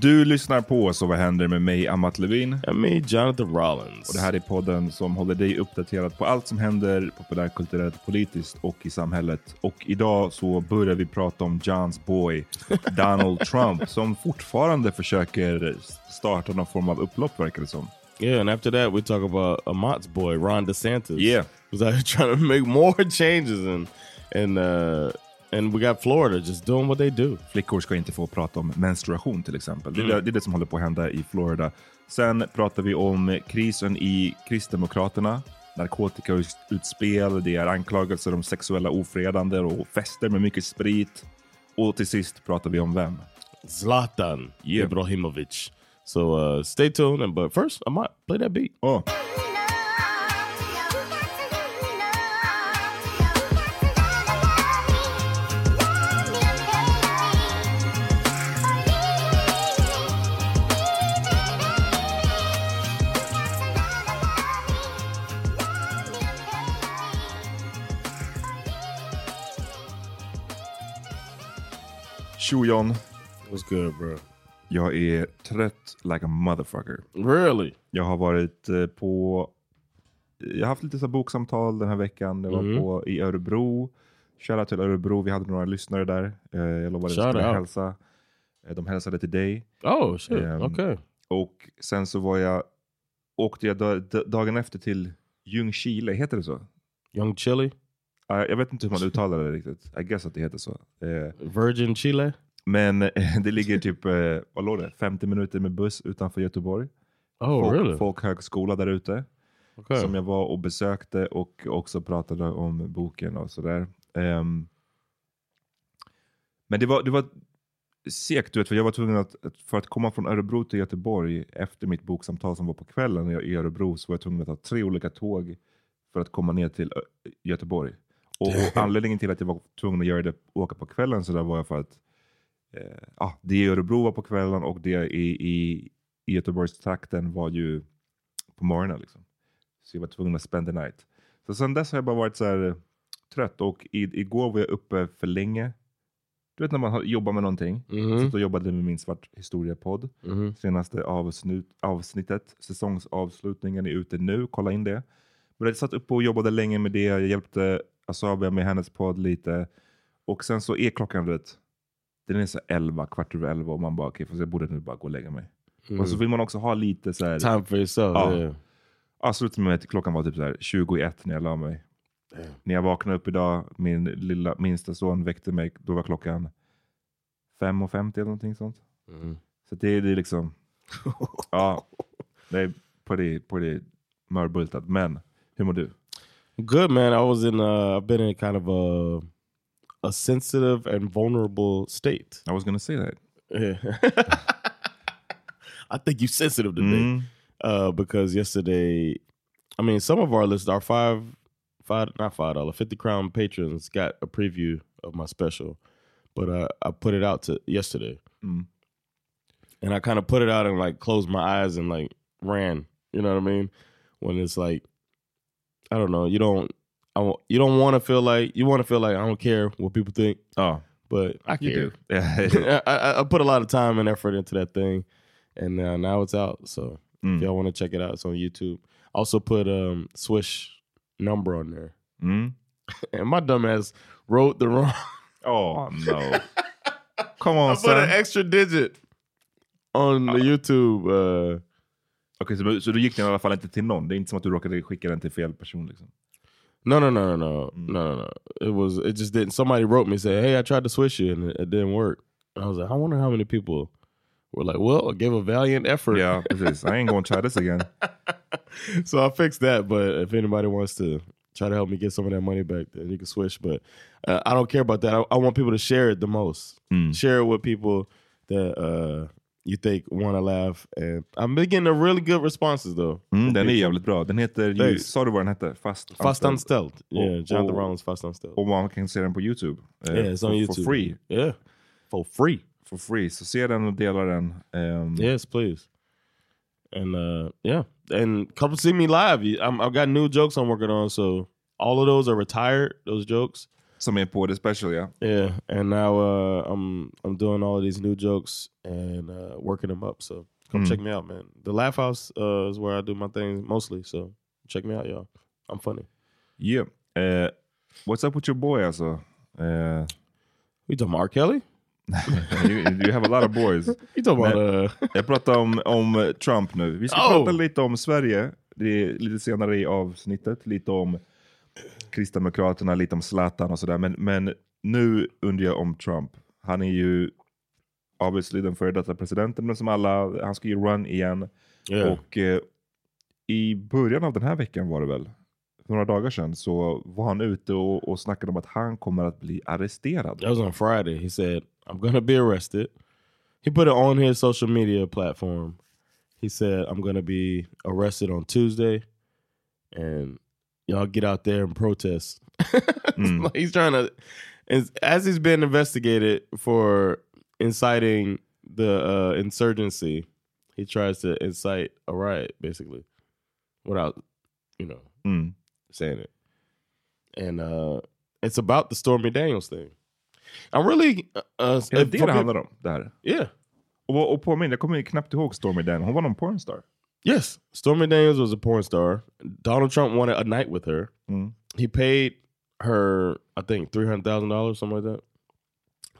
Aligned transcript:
Du 0.00 0.24
lyssnar 0.24 0.60
på 0.60 0.92
Så 0.92 1.06
vad 1.06 1.18
händer 1.18 1.48
med 1.48 1.62
mig, 1.62 1.88
Amat 1.88 2.18
Levin. 2.18 2.58
And 2.66 2.80
me, 2.80 3.02
Jonathan 3.06 3.54
Rollins. 3.54 4.08
Och 4.08 4.14
det 4.14 4.20
här 4.20 4.32
är 4.32 4.40
podden 4.40 4.92
som 4.92 5.16
håller 5.16 5.34
dig 5.34 5.58
uppdaterad 5.58 6.18
på 6.18 6.26
allt 6.26 6.48
som 6.48 6.58
händer 6.58 7.10
populärkulturellt, 7.18 8.06
politiskt 8.06 8.56
och 8.60 8.76
i 8.82 8.90
samhället. 8.90 9.54
Och 9.60 9.74
idag 9.86 10.32
så 10.32 10.60
börjar 10.60 10.94
vi 10.94 11.06
prata 11.06 11.44
om 11.44 11.60
Johns 11.64 12.04
boy 12.04 12.44
Donald 12.96 13.40
Trump 13.40 13.88
som 13.88 14.16
fortfarande 14.16 14.92
försöker 14.92 15.76
starta 16.10 16.52
någon 16.52 16.66
form 16.66 16.88
av 16.88 17.00
upplopp 17.00 17.40
verkar 17.40 17.62
det 17.62 17.68
som. 17.68 17.88
Yeah, 18.20 18.40
and 18.40 18.50
after 18.50 18.70
that 18.70 18.94
we 18.94 19.02
talk 19.02 19.30
about 19.30 19.60
Amat's 19.64 20.08
boy, 20.08 20.36
Ron 20.36 20.66
DeSantis. 20.66 21.20
Yeah. 21.20 21.44
Who's 21.70 21.82
out 21.82 21.94
here 21.94 22.02
trying 22.02 22.36
to 22.36 22.44
make 22.44 22.60
more 22.60 23.04
changes 23.10 23.66
and 23.66 23.86
and 24.34 24.58
uh 24.58 25.10
and 25.52 25.72
we 25.74 25.88
got 25.88 26.02
Florida 26.02 26.38
just 26.38 26.66
doing 26.66 26.86
what 26.88 26.98
they 26.98 27.10
do. 27.10 27.36
Flickor 27.52 27.80
ska 27.80 27.96
inte 27.96 28.12
få 28.12 28.26
prata 28.26 28.60
om 28.60 28.72
menstruation 28.76 29.42
till 29.42 29.54
exempel. 29.56 29.92
Det 29.94 30.00
är, 30.00 30.04
Mm. 30.04 30.24
det, 30.24 30.30
är 30.30 30.32
det 30.32 30.40
som 30.40 30.52
håller 30.52 30.66
på 30.66 30.76
att 30.76 30.82
hända 30.82 31.10
i 31.10 31.24
Florida. 31.30 31.70
Sen 32.08 32.44
pratar 32.54 32.82
vi 32.82 32.94
om 32.94 33.38
krisen 33.48 33.96
i 33.96 34.34
Kristdemokraterna. 34.48 35.42
Narkotikautspel, 35.76 37.42
det 37.44 37.56
är 37.56 37.66
anklagelser 37.66 38.34
om 38.34 38.42
sexuella 38.42 38.90
ofredande 38.90 39.58
och 39.58 39.86
fester 39.88 40.28
med 40.28 40.42
mycket 40.42 40.64
sprit. 40.64 41.24
Och 41.76 41.96
till 41.96 42.06
sist 42.06 42.44
pratar 42.46 42.70
vi 42.70 42.78
om 42.80 42.94
vem? 42.94 43.18
Zlatan 43.68 44.52
Yeah. 44.64 44.86
Ibrahimovic. 44.86 45.72
So 46.04 46.38
uh 46.38 46.62
stay 46.62 46.90
tuned 46.90 47.22
and 47.22 47.34
but 47.34 47.54
first 47.54 47.82
Amat, 47.86 48.08
play 48.26 48.38
that 48.38 48.52
beat. 48.52 48.70
Oh. 48.82 49.02
Tjo 72.52 72.64
John, 72.64 72.92
What's 73.50 73.68
good, 73.68 73.94
bro? 73.98 74.16
jag 74.68 74.96
är 74.96 75.26
trött 75.42 75.96
like 76.04 76.24
a 76.24 76.28
motherfucker. 76.28 77.00
Really? 77.14 77.74
Jag 77.90 78.04
har 78.04 78.16
varit 78.16 78.68
eh, 78.68 78.86
på... 78.86 79.50
Jag 80.38 80.60
har 80.60 80.66
haft 80.66 80.82
lite 80.82 80.98
så 80.98 81.06
här 81.06 81.10
boksamtal 81.10 81.78
den 81.78 81.88
här 81.88 81.96
veckan. 81.96 82.44
Jag 82.44 82.50
var 82.50 82.62
Mhm. 82.62 82.78
på 82.78 83.04
i 83.06 83.20
Örebro. 83.20 83.90
Shoutout 84.38 84.68
till 84.68 84.80
Örebro. 84.80 85.22
Vi 85.22 85.30
hade 85.30 85.50
några 85.50 85.64
lyssnare 85.64 86.04
där. 86.04 86.32
Eh, 86.52 86.60
Jag 86.60 86.92
lovade 86.92 87.06
att 87.12 87.16
jag 87.16 87.24
Shout 87.24 87.32
skulle 87.34 87.46
out. 87.48 87.54
hälsa. 87.54 87.94
Eh, 88.68 88.74
De 88.74 88.86
hälsade 88.86 89.18
till 89.18 89.30
dig. 89.30 89.66
Oh 89.82 90.16
shit. 90.16 90.38
Ehm, 90.40 90.62
okay. 90.62 90.96
Och 91.28 91.70
sen 91.80 92.06
så 92.06 92.20
var 92.20 92.38
jag, 92.38 92.62
åkte 93.36 93.66
jag 93.66 93.76
da, 93.76 93.98
da, 93.98 94.24
dagen 94.24 94.56
efter 94.56 94.78
till 94.78 95.12
Ljungskile. 95.44 96.12
Heter 96.12 96.36
det 96.36 96.42
så? 96.42 96.60
Young 97.12 97.36
Chili, 97.36 97.70
jag 98.38 98.56
vet 98.56 98.72
inte 98.72 98.86
hur 98.86 98.92
man 98.92 99.02
uttalar 99.02 99.44
det 99.44 99.52
riktigt. 99.52 99.92
I 100.00 100.02
guess 100.02 100.26
att 100.26 100.34
det 100.34 100.40
heter 100.40 100.58
så. 100.58 100.80
Eh, 101.00 101.48
Virgin 101.50 101.94
Chile. 101.94 102.32
Men 102.66 103.02
eh, 103.02 103.10
det 103.44 103.50
ligger 103.50 103.78
typ, 103.78 104.04
eh, 104.04 104.38
vad 104.52 104.64
låg 104.64 104.78
det? 104.78 104.92
50 104.98 105.26
minuter 105.26 105.60
med 105.60 105.72
buss 105.72 106.00
utanför 106.00 106.40
Göteborg. 106.40 106.88
Oh 107.40 107.60
Folk, 107.60 107.80
really? 107.80 107.98
Folkhögskola 107.98 108.76
där 108.76 108.86
ute. 108.86 109.24
Okay. 109.76 109.96
som 109.96 110.14
jag 110.14 110.22
var 110.22 110.44
och 110.44 110.58
besökte 110.58 111.26
och 111.26 111.66
också 111.66 112.00
pratade 112.00 112.44
om 112.44 112.92
boken 112.92 113.36
och 113.36 113.50
sådär. 113.50 113.86
Ehm, 114.14 114.68
men 116.68 116.80
det 116.80 116.86
var, 116.86 117.02
det 117.02 117.10
var 117.10 117.24
segt, 118.10 118.56
vet, 118.56 118.68
för 118.68 118.74
jag 118.74 118.84
var 118.84 118.90
tvungen 118.90 119.16
att, 119.16 119.34
för 119.66 119.78
att 119.78 119.86
komma 119.86 120.10
från 120.10 120.26
Örebro 120.26 120.64
till 120.64 120.78
Göteborg 120.78 121.44
efter 121.52 121.86
mitt 121.86 122.02
boksamtal 122.02 122.56
som 122.56 122.66
var 122.66 122.74
på 122.74 122.84
kvällen 122.84 123.30
i 123.30 123.54
Örebro, 123.54 123.96
så 123.96 124.12
var 124.12 124.14
jag 124.14 124.20
tvungen 124.20 124.40
att 124.40 124.46
ta 124.46 124.56
tre 124.56 124.82
olika 124.82 125.10
tåg 125.10 125.56
för 126.12 126.20
att 126.20 126.32
komma 126.32 126.52
ner 126.52 126.68
till 126.68 126.92
Göteborg. 127.42 127.92
Och, 128.38 128.76
anledningen 128.76 129.18
till 129.18 129.30
att 129.30 129.40
jag 129.40 129.46
var 129.46 129.60
tvungen 129.80 130.00
att 130.00 130.06
göra 130.06 130.22
det, 130.22 130.34
åka 130.52 130.74
på 130.74 130.86
kvällen 130.86 131.24
så 131.24 131.32
där 131.32 131.42
var 131.42 131.64
för 131.64 131.80
att 131.80 131.98
eh, 132.72 133.08
ah, 133.14 133.32
det 133.40 133.56
i 133.56 133.66
Örebro 133.66 134.02
var 134.02 134.12
på 134.12 134.22
kvällen 134.22 134.62
och 134.62 134.80
det 134.80 135.06
i, 135.06 135.48
i, 135.48 135.88
i 136.26 136.32
Göteborgstrakten 136.32 137.32
var 137.32 137.50
ju 137.50 137.82
på 138.56 138.64
morgonen. 138.64 139.00
Liksom. 139.00 139.24
Så 139.82 139.96
jag 139.96 140.00
var 140.00 140.08
tvungen 140.08 140.34
att 140.34 140.42
spend 140.42 140.66
the 140.66 140.72
night. 140.72 141.06
Så 141.46 141.54
sen 141.54 141.74
dess 141.74 141.92
har 141.92 141.96
jag 141.96 142.04
bara 142.04 142.16
varit 142.16 142.36
så 142.36 142.44
här, 142.44 142.74
trött 143.34 143.60
och 143.60 143.86
i, 143.92 144.20
igår 144.20 144.52
var 144.52 144.60
jag 144.60 144.70
uppe 144.70 145.08
för 145.18 145.26
länge. 145.26 145.72
Du 146.54 146.64
vet 146.64 146.72
när 146.72 146.78
man 146.78 147.06
jobbar 147.06 147.32
med 147.32 147.42
någonting. 147.42 147.82
Mhm. 147.88 148.30
Så 148.30 148.36
jag 148.38 148.42
jobbade 148.42 148.72
med 148.72 148.84
min 148.84 148.98
svart 148.98 149.28
historia-podd. 149.36 150.08
Mhm. 150.20 150.54
Senaste 150.54 151.04
avsnitt, 151.04 151.66
avsnittet, 151.80 152.56
säsongsavslutningen 152.58 153.86
är 153.86 153.90
ute 153.90 154.18
nu. 154.18 154.46
Kolla 154.46 154.72
in 154.72 154.84
det. 154.84 155.02
Men 155.58 155.68
jag 155.68 155.76
satt 155.76 155.92
uppe 155.92 156.14
och 156.14 156.22
jobbade 156.22 156.50
länge 156.50 156.78
med 156.78 156.92
det. 156.92 157.02
Jag 157.02 157.26
hjälpte 157.26 157.82
Asabia 158.06 158.50
med 158.50 158.64
hennes 158.64 158.90
podd 158.90 159.18
lite. 159.18 159.66
Och 160.24 160.44
sen 160.44 160.60
så 160.60 160.76
är 160.76 160.90
klockan 160.90 161.26
rätt. 161.26 161.58
Den 162.26 162.36
är 162.36 162.46
så 162.46 162.60
11, 162.68 163.06
kvart 163.06 163.34
över 163.34 163.48
11 163.48 163.72
och 163.72 163.80
man 163.80 163.96
bara 163.96 164.08
okej, 164.08 164.24
okay, 164.24 164.38
jag 164.38 164.48
borde 164.48 164.66
nu 164.66 164.80
bara 164.80 164.96
gå 164.96 165.02
och 165.02 165.10
lägga 165.10 165.30
mig. 165.30 165.44
Och 166.00 166.08
så 166.08 166.16
vill 166.16 166.28
man 166.28 166.40
också 166.40 166.58
ha 166.58 166.74
lite 166.74 167.14
så 167.14 167.26
här. 167.26 167.38
Time 167.38 167.64
for 167.64 167.78
yourself. 167.78 168.14
Ja. 168.14 168.34
Yeah. 168.34 168.54
Ja, 169.22 169.32
slutade 169.32 169.62
med 169.62 169.74
att 169.74 169.86
klockan 169.86 170.12
var 170.12 170.24
typ 170.24 170.34
så 170.34 170.42
här 170.42 170.56
21 170.60 171.26
när 171.26 171.34
jag 171.34 171.42
la 171.42 171.56
mig. 171.56 171.84
När 172.62 172.74
jag 172.74 172.82
vaknade 172.82 173.18
upp 173.18 173.28
idag, 173.28 173.64
min 173.76 174.04
lilla 174.04 174.54
minsta 174.58 174.94
son 174.94 175.24
väckte 175.24 175.52
mig, 175.52 175.70
då 175.78 175.94
var 175.94 176.02
klockan 176.02 176.48
5.50 177.60 178.14
eller 178.14 178.24
någonting 178.24 178.54
sånt. 178.54 178.76
Mm. 179.08 179.36
Så 179.68 179.74
det, 179.74 180.00
det 180.00 180.10
är 180.10 180.16
liksom, 180.16 180.54
ja, 181.50 181.86
det 182.48 182.58
är 182.58 182.72
på 183.04 183.16
det, 183.16 183.48
på 183.48 183.58
det 183.58 183.80
mörbultat. 184.28 184.88
Men 184.88 185.20
hur 185.56 185.64
mår 185.64 185.72
du? 185.72 185.90
Good 186.64 186.90
man. 186.90 187.12
I 187.12 187.20
was 187.22 187.44
in. 187.44 187.60
Uh, 187.60 187.96
I've 187.96 188.06
been 188.06 188.20
in 188.20 188.34
kind 188.34 188.56
of 188.56 188.68
a 188.68 189.20
a 190.04 190.12
sensitive 190.12 190.86
and 190.86 191.10
vulnerable 191.10 191.86
state. 191.88 192.42
I 192.48 192.52
was 192.52 192.64
gonna 192.64 192.78
say 192.78 192.96
that. 192.96 193.14
Yeah. 193.50 193.76
I 195.90 195.98
think 195.98 196.20
you're 196.20 196.28
sensitive 196.28 196.74
today 196.74 196.86
Mm. 196.86 197.22
uh, 197.62 197.90
because 197.92 198.34
yesterday, 198.34 199.16
I 199.78 199.82
mean, 199.82 200.00
some 200.00 200.18
of 200.18 200.32
our 200.32 200.46
list, 200.46 200.68
our 200.68 200.80
five, 200.80 201.22
five, 201.84 202.08
not 202.18 202.34
five 202.34 202.54
dollar, 202.54 202.72
fifty 202.72 202.96
crown 202.96 203.30
patrons 203.30 203.88
got 203.88 204.14
a 204.22 204.26
preview 204.26 204.80
of 205.04 205.14
my 205.14 205.26
special, 205.26 205.76
but 206.34 206.48
uh, 206.48 206.68
I 206.82 206.90
put 206.92 207.14
it 207.14 207.22
out 207.22 207.42
to 207.44 207.60
yesterday, 207.66 208.18
Mm. 208.44 208.66
and 209.82 209.94
I 209.94 210.00
kind 210.00 210.18
of 210.18 210.26
put 210.26 210.42
it 210.42 210.48
out 210.48 210.66
and 210.66 210.78
like 210.78 210.98
closed 210.98 211.28
my 211.28 211.62
eyes 211.62 211.76
and 211.76 211.88
like 211.88 212.12
ran. 212.40 212.86
You 213.12 213.20
know 213.22 213.34
what 213.34 213.42
I 213.42 213.46
mean? 213.46 213.70
When 214.20 214.38
it's 214.38 214.56
like, 214.56 214.84
I 215.92 215.98
don't 215.98 216.10
know, 216.10 216.24
you 216.26 216.38
don't, 216.38 216.70
I, 217.14 217.20
you 217.48 217.58
don't 217.58 217.78
want 217.78 217.94
to 217.94 218.00
feel 218.00 218.22
like 218.22 218.52
you 218.56 218.64
want 218.66 218.80
to 218.80 218.84
feel 218.84 219.00
like 219.00 219.14
I 219.16 219.26
don't 219.26 219.38
care 219.38 219.68
what 219.76 219.92
people 219.92 220.12
think, 220.14 220.38
Oh, 220.56 220.80
but 221.10 221.36
I 221.46 221.58
you 221.60 221.70
care. 221.70 221.90
do. 221.90 221.92
Yeah. 222.08 222.80
I, 222.86 222.96
I, 222.96 223.20
I 223.20 223.24
put 223.24 223.40
a 223.40 223.44
lot 223.44 223.60
of 223.62 223.68
time 223.68 223.98
and 223.98 224.08
effort 224.08 224.34
into 224.34 224.54
that 224.54 224.72
thing, 224.72 225.04
and 225.56 225.78
uh, 225.80 225.96
now 225.96 226.22
it's 226.22 226.34
out. 226.34 226.66
So 226.68 226.98
Mm. 227.24 227.36
if 227.36 227.42
y'all 227.42 227.54
want 227.54 227.66
to 227.68 227.72
check 227.72 227.94
it 227.94 228.02
out, 228.02 228.14
it's 228.14 228.24
on 228.24 228.32
YouTube. 228.32 228.78
Also 229.14 229.38
put 229.38 229.68
um 229.68 230.08
Swish 230.16 230.72
number 231.20 231.54
on 231.54 231.70
there, 231.70 231.92
Mm. 232.22 232.54
and 233.12 233.28
my 233.28 233.40
dumbass 233.40 233.92
wrote 234.28 234.58
the 234.58 234.68
wrong. 234.68 234.92
Oh 235.44 235.88
no. 236.06 236.40
Come 237.40 237.56
on 237.58 237.76
I 237.76 237.80
put 237.80 237.96
an 237.98 238.10
extra 238.10 238.42
digit 238.44 238.96
on 239.94 240.26
the 240.26 240.32
YouTube. 240.34 241.56
Uh, 241.56 241.60
Okej, 242.42 242.56
så, 242.56 242.80
så 242.80 242.92
du 242.92 243.00
gick 243.00 243.16
den 243.16 243.26
i 243.26 243.28
alla 243.28 243.38
fall 243.38 243.52
inte 243.52 243.68
till 243.68 243.84
någon? 243.84 244.08
Det 244.08 244.14
är 244.14 244.16
inte 244.16 244.30
som 244.30 244.36
att 244.36 244.42
du 244.42 244.50
råkade 244.50 244.82
skicka 244.82 245.08
den 245.08 245.20
till 245.20 245.30
fel 245.30 245.52
person? 245.52 245.86
Liksom. 245.86 246.06
no, 246.84 247.00
no, 247.00 247.10
no, 247.10 247.36
no, 247.36 247.36
no, 247.36 247.70
no, 247.76 248.02
no, 248.02 248.14
no. 248.16 248.28
It 248.60 248.74
was. 248.74 248.98
It 248.98 249.18
just 249.18 249.34
didn't. 249.34 249.52
Somebody 249.52 249.84
wrote 249.84 250.10
me 250.10 250.18
say, 250.18 250.40
"Hey, 250.40 250.58
I 250.58 250.62
tried 250.62 250.82
to 250.82 250.88
Swish 250.88 251.20
you, 251.20 251.32
and 251.32 251.50
it, 251.50 251.56
it 251.60 251.70
didn't 251.70 251.92
work." 251.92 252.18
And 252.56 252.64
I 252.64 252.68
was 252.68 252.78
like, 252.78 252.90
I 252.90 252.94
wonder 252.94 253.18
how 253.18 253.30
many 253.30 253.44
people 253.44 253.90
were 254.52 254.64
like, 254.64 254.78
"Well, 254.78 255.10
I 255.10 255.14
gave 255.14 255.32
a 255.32 255.42
valiant 255.42 255.86
effort." 255.86 256.18
Ja, 256.18 256.42
precis. 256.50 256.84
I 256.84 256.96
ain't 256.96 257.08
gonna 257.08 257.22
try 257.22 257.40
this 257.40 257.56
again. 257.56 257.80
so 259.04 259.24
I 259.24 259.30
fixed 259.30 259.60
that. 259.60 259.86
But 259.86 260.22
if 260.22 260.34
anybody 260.34 260.66
wants 260.68 260.94
to 260.96 261.20
try 261.54 261.68
to 261.68 261.74
help 261.74 261.88
me 261.88 261.96
get 261.96 262.12
some 262.12 262.26
of 262.26 262.32
that 262.32 262.40
money 262.40 262.62
back, 262.62 262.86
then 262.92 263.08
you 263.08 263.16
can 263.16 263.26
switch. 263.26 263.60
But 263.60 263.82
uh, 264.26 264.40
I 264.44 264.54
don't 264.54 264.68
care 264.68 264.80
about 264.80 265.02
that. 265.02 265.14
I, 265.14 265.24
I 265.30 265.36
want 265.36 265.54
people 265.54 265.72
to 265.72 265.78
share 265.78 266.10
it 266.10 266.20
the 266.20 266.26
most. 266.26 266.80
Mm. 266.92 267.14
Share 267.14 267.38
it 267.38 267.44
with 267.44 267.62
people 267.62 268.08
that 268.48 268.78
uh, 268.78 269.28
you 269.64 269.76
think 269.76 270.04
want 270.10 270.36
to 270.36 270.40
laugh. 270.40 270.86
And 270.96 271.24
I'm 271.36 271.54
getting 271.54 271.86
a 271.86 271.92
really 271.92 272.20
good 272.20 272.42
responses 272.42 272.94
though. 272.94 273.20
Mm, 273.32 273.52
den 273.52 273.68
är 273.68 273.72
jävligt 273.74 274.04
bra. 274.04 274.24
Den 274.24 274.38
heter, 274.38 274.74
ju, 274.74 274.98
sa 274.98 275.24
du 275.24 275.30
vad 275.30 275.40
den 275.40 275.48
hette? 275.48 275.74
Fast, 275.74 276.16
Fast 276.16 276.44
Unstealed. 276.44 276.92
Yeah, 277.10 277.42
Jonathan 277.46 277.76
Rollins 277.76 278.02
Fast 278.02 278.24
Unstealed. 278.24 278.58
Och 278.58 278.66
man 278.66 278.88
kan 278.88 279.08
se 279.08 279.20
den 279.20 279.34
på 279.34 279.40
YouTube. 279.40 279.80
eh, 280.08 280.14
yeah, 280.14 280.26
it's 280.32 280.44
on 280.44 280.50
for, 280.50 280.54
YouTube. 280.56 280.74
For 280.74 280.84
free. 280.84 281.16
Yeah, 281.28 281.52
for 282.10 282.24
free. 282.24 282.60
For 282.84 282.96
free. 282.98 283.30
Så 283.30 283.44
se 283.44 283.66
den 283.66 283.84
och 283.86 283.94
dela 283.94 284.24
den. 284.24 284.54
Um, 284.72 285.16
Yes, 285.20 285.46
please. 285.46 285.88
And 286.96 287.16
uh, 287.16 287.50
yeah, 287.64 287.84
and 288.10 288.54
come 288.54 288.76
see 288.76 288.92
me 288.92 289.06
live. 289.06 289.40
I'm, 289.60 289.80
I've 289.80 289.94
got 289.94 290.08
new 290.08 290.28
jokes 290.28 290.56
I'm 290.58 290.68
working 290.68 290.90
on, 290.90 291.08
so 291.10 291.48
all 291.78 292.00
of 292.00 292.06
those 292.06 292.28
are 292.30 292.36
retired. 292.36 292.92
Those 293.06 293.24
jokes. 293.24 293.66
Som 294.02 294.16
är 294.18 294.26
på 294.26 294.46
det 294.46 294.56
special 294.56 294.92
ja. 294.94 295.08
Yeah, 295.20 295.52
and 295.68 295.90
now 295.90 296.20
uh, 296.20 296.72
I'm 296.72 297.10
I'm 297.22 297.36
doing 297.36 297.62
all 297.62 297.76
of 297.78 297.82
these 297.84 298.02
new 298.02 298.14
jokes 298.18 298.66
and 298.84 299.30
uh, 299.30 299.60
working 299.60 299.88
them 299.90 300.02
up. 300.02 300.22
So 300.22 300.34
come 300.70 300.80
Mm. 300.84 300.88
check 300.88 301.00
me 301.00 301.14
out, 301.14 301.26
man. 301.26 301.44
The 301.64 301.72
Laugh 301.72 301.96
House 301.96 302.32
uh, 302.36 302.70
is 302.70 302.78
where 302.78 302.98
I 302.98 303.02
do 303.02 303.14
my 303.14 303.28
things 303.28 303.68
mostly. 303.68 304.02
So 304.04 304.32
check 304.68 304.84
me 304.84 304.94
out, 304.94 305.06
y'all. 305.06 305.26
I'm 305.68 305.78
funny. 305.78 306.02
Yeah. 306.58 306.84
Eh, 307.16 307.48
what's 308.06 308.24
up 308.24 308.34
with 308.34 308.48
your 308.48 308.56
boy 308.58 308.84
alltså? 308.86 309.20
Eh, 309.58 310.06
You 310.88 310.96
talking 310.96 311.14
about 311.14 311.20
R. 311.20 311.28
Kelly? 311.28 311.60
you, 312.68 312.78
you 313.06 313.12
have 313.12 313.24
a 313.24 313.28
lot 313.28 313.44
of 313.44 313.52
boys. 313.52 313.86
You 314.16 314.22
talking 314.24 314.44
about 314.46 314.56
uh? 314.56 314.90
Jag 315.14 315.26
pratar 315.26 315.56
om, 315.58 315.80
om 315.84 316.32
Trump 316.44 316.74
nu. 316.74 316.90
Vi 316.98 317.08
ska 317.08 317.20
Oh! 317.20 317.28
prata 317.44 317.52
lite 317.52 317.80
om 317.80 317.96
Sverige 317.96 318.50
det 318.76 319.02
är 319.04 319.18
lite 319.18 319.38
senare 319.38 319.78
i 319.78 319.86
avsnittet. 319.86 320.66
Lite 320.66 320.90
om 320.90 321.18
Kristdemokraterna, 322.10 322.94
lite 322.94 323.14
om 323.14 323.22
Zlatan 323.22 323.70
och 323.70 323.78
sådär. 323.78 323.98
Men, 323.98 324.14
men 324.18 324.54
nu 324.82 325.28
undrar 325.40 325.66
jag 325.66 325.78
om 325.78 325.94
Trump. 325.94 326.36
Han 326.60 326.82
är 326.82 326.90
ju 326.90 327.30
obviously 328.18 328.60
den 328.60 328.76
före 328.76 328.92
detta 328.92 329.14
presidenten, 329.14 329.66
men 329.66 329.76
som 329.76 329.88
alla, 329.88 330.44
han 330.44 330.54
ska 330.54 330.68
ju 330.68 330.76
run 330.76 331.06
igen. 331.06 331.48
Yeah. 331.90 332.12
Och 332.12 332.38
eh, 332.38 332.60
i 333.46 333.74
början 333.74 334.24
av 334.24 334.32
den 334.32 334.42
här 334.42 334.56
veckan 334.56 334.88
var 334.88 335.00
det 335.00 335.06
väl, 335.06 335.30
för 335.86 335.92
några 335.92 336.04
dagar 336.04 336.30
sedan, 336.30 336.56
så 336.56 337.02
var 337.04 337.28
han 337.28 337.40
ute 337.40 337.74
och, 337.74 338.08
och 338.08 338.20
snackade 338.20 338.50
om 338.50 338.56
att 338.56 338.66
han 338.66 338.96
kommer 338.96 339.24
att 339.24 339.40
bli 339.40 339.60
arresterad. 339.66 340.40
That 340.40 340.50
was 340.50 340.58
on 340.58 340.72
Friday. 340.72 341.18
He 341.18 341.30
said, 341.30 341.62
I'm 341.86 342.12
to 342.12 342.20
be 342.20 342.38
arrested. 342.38 342.86
He 343.64 343.70
put 343.70 343.86
it 343.86 343.94
on 343.94 344.18
his 344.18 344.38
social 344.38 344.70
media 344.70 345.06
platform. 345.06 345.76
He 346.40 346.48
said, 346.50 346.86
I'm 346.88 347.14
to 347.14 347.22
be 347.22 347.66
arrested 347.84 348.30
on 348.30 348.44
Tuesday. 348.44 349.02
And 349.96 350.38
y'all 350.86 351.06
get 351.06 351.24
out 351.24 351.44
there 351.44 351.64
and 351.64 351.74
protest. 351.74 352.40
Mm. 353.18 353.42
like 353.44 353.56
he's 353.56 353.72
trying 353.72 353.92
to, 353.92 354.10
as, 354.68 354.90
as 355.02 355.24
he's 355.26 355.38
been 355.38 355.62
investigated 355.62 356.42
for 356.56 357.18
inciting 357.60 358.38
the 358.76 359.04
uh, 359.04 359.32
insurgency, 359.38 360.24
he 360.76 360.86
tries 360.86 361.18
to 361.20 361.36
incite 361.44 361.90
a 362.08 362.14
riot, 362.14 362.54
basically, 362.60 363.04
without, 363.84 364.22
you 364.78 364.86
know, 364.86 365.00
Mm. 365.26 365.54
saying 365.90 366.18
it. 366.20 366.30
And 367.36 367.60
uh, 367.60 368.00
it's 368.42 368.58
about 368.58 368.88
the 368.88 368.96
Stormy 368.96 369.30
Daniels 369.30 369.68
thing. 369.68 369.90
I'm 370.72 370.86
really 370.86 371.28
uh, 371.36 371.42
Är 371.58 371.80
det 371.90 372.02
if- 372.02 372.10
det 372.10 372.18
for 372.18 372.26
det 372.26 372.32
peop- 372.32 372.36
handlar 372.36 372.56
om? 372.56 372.68
Det 372.80 372.90
här? 372.90 373.10
Yeah. 373.22 373.46
Och, 374.06 374.32
och 374.32 374.42
påminn, 374.42 374.70
jag 374.70 374.80
kommer 374.80 375.02
knappt 375.02 375.32
ihåg 375.34 375.54
Stormy 375.54 375.82
Daniels. 375.82 376.04
Hon 376.04 376.14
var 376.14 376.22
någon 376.22 376.34
pornstar. 376.34 376.82
Yes. 377.24 377.58
Stormy 377.72 378.06
Daniels 378.06 378.38
was 378.38 378.52
a 378.52 378.56
porn 378.56 378.82
star. 378.82 379.24
Donald 379.62 379.90
Trump 379.90 380.14
wanted 380.14 380.36
a 380.36 380.44
night 380.44 380.68
with 380.68 380.84
her. 380.86 381.10
Mm. 381.30 381.52
He 381.76 381.86
paid 381.86 382.34
her, 382.80 383.36
I 383.56 383.62
think, 383.62 383.92
three 383.92 384.06
hundred 384.06 384.24
thousand 384.24 384.48
dollars, 384.48 384.78
something 384.78 384.96
like 384.96 385.04
that, 385.04 385.20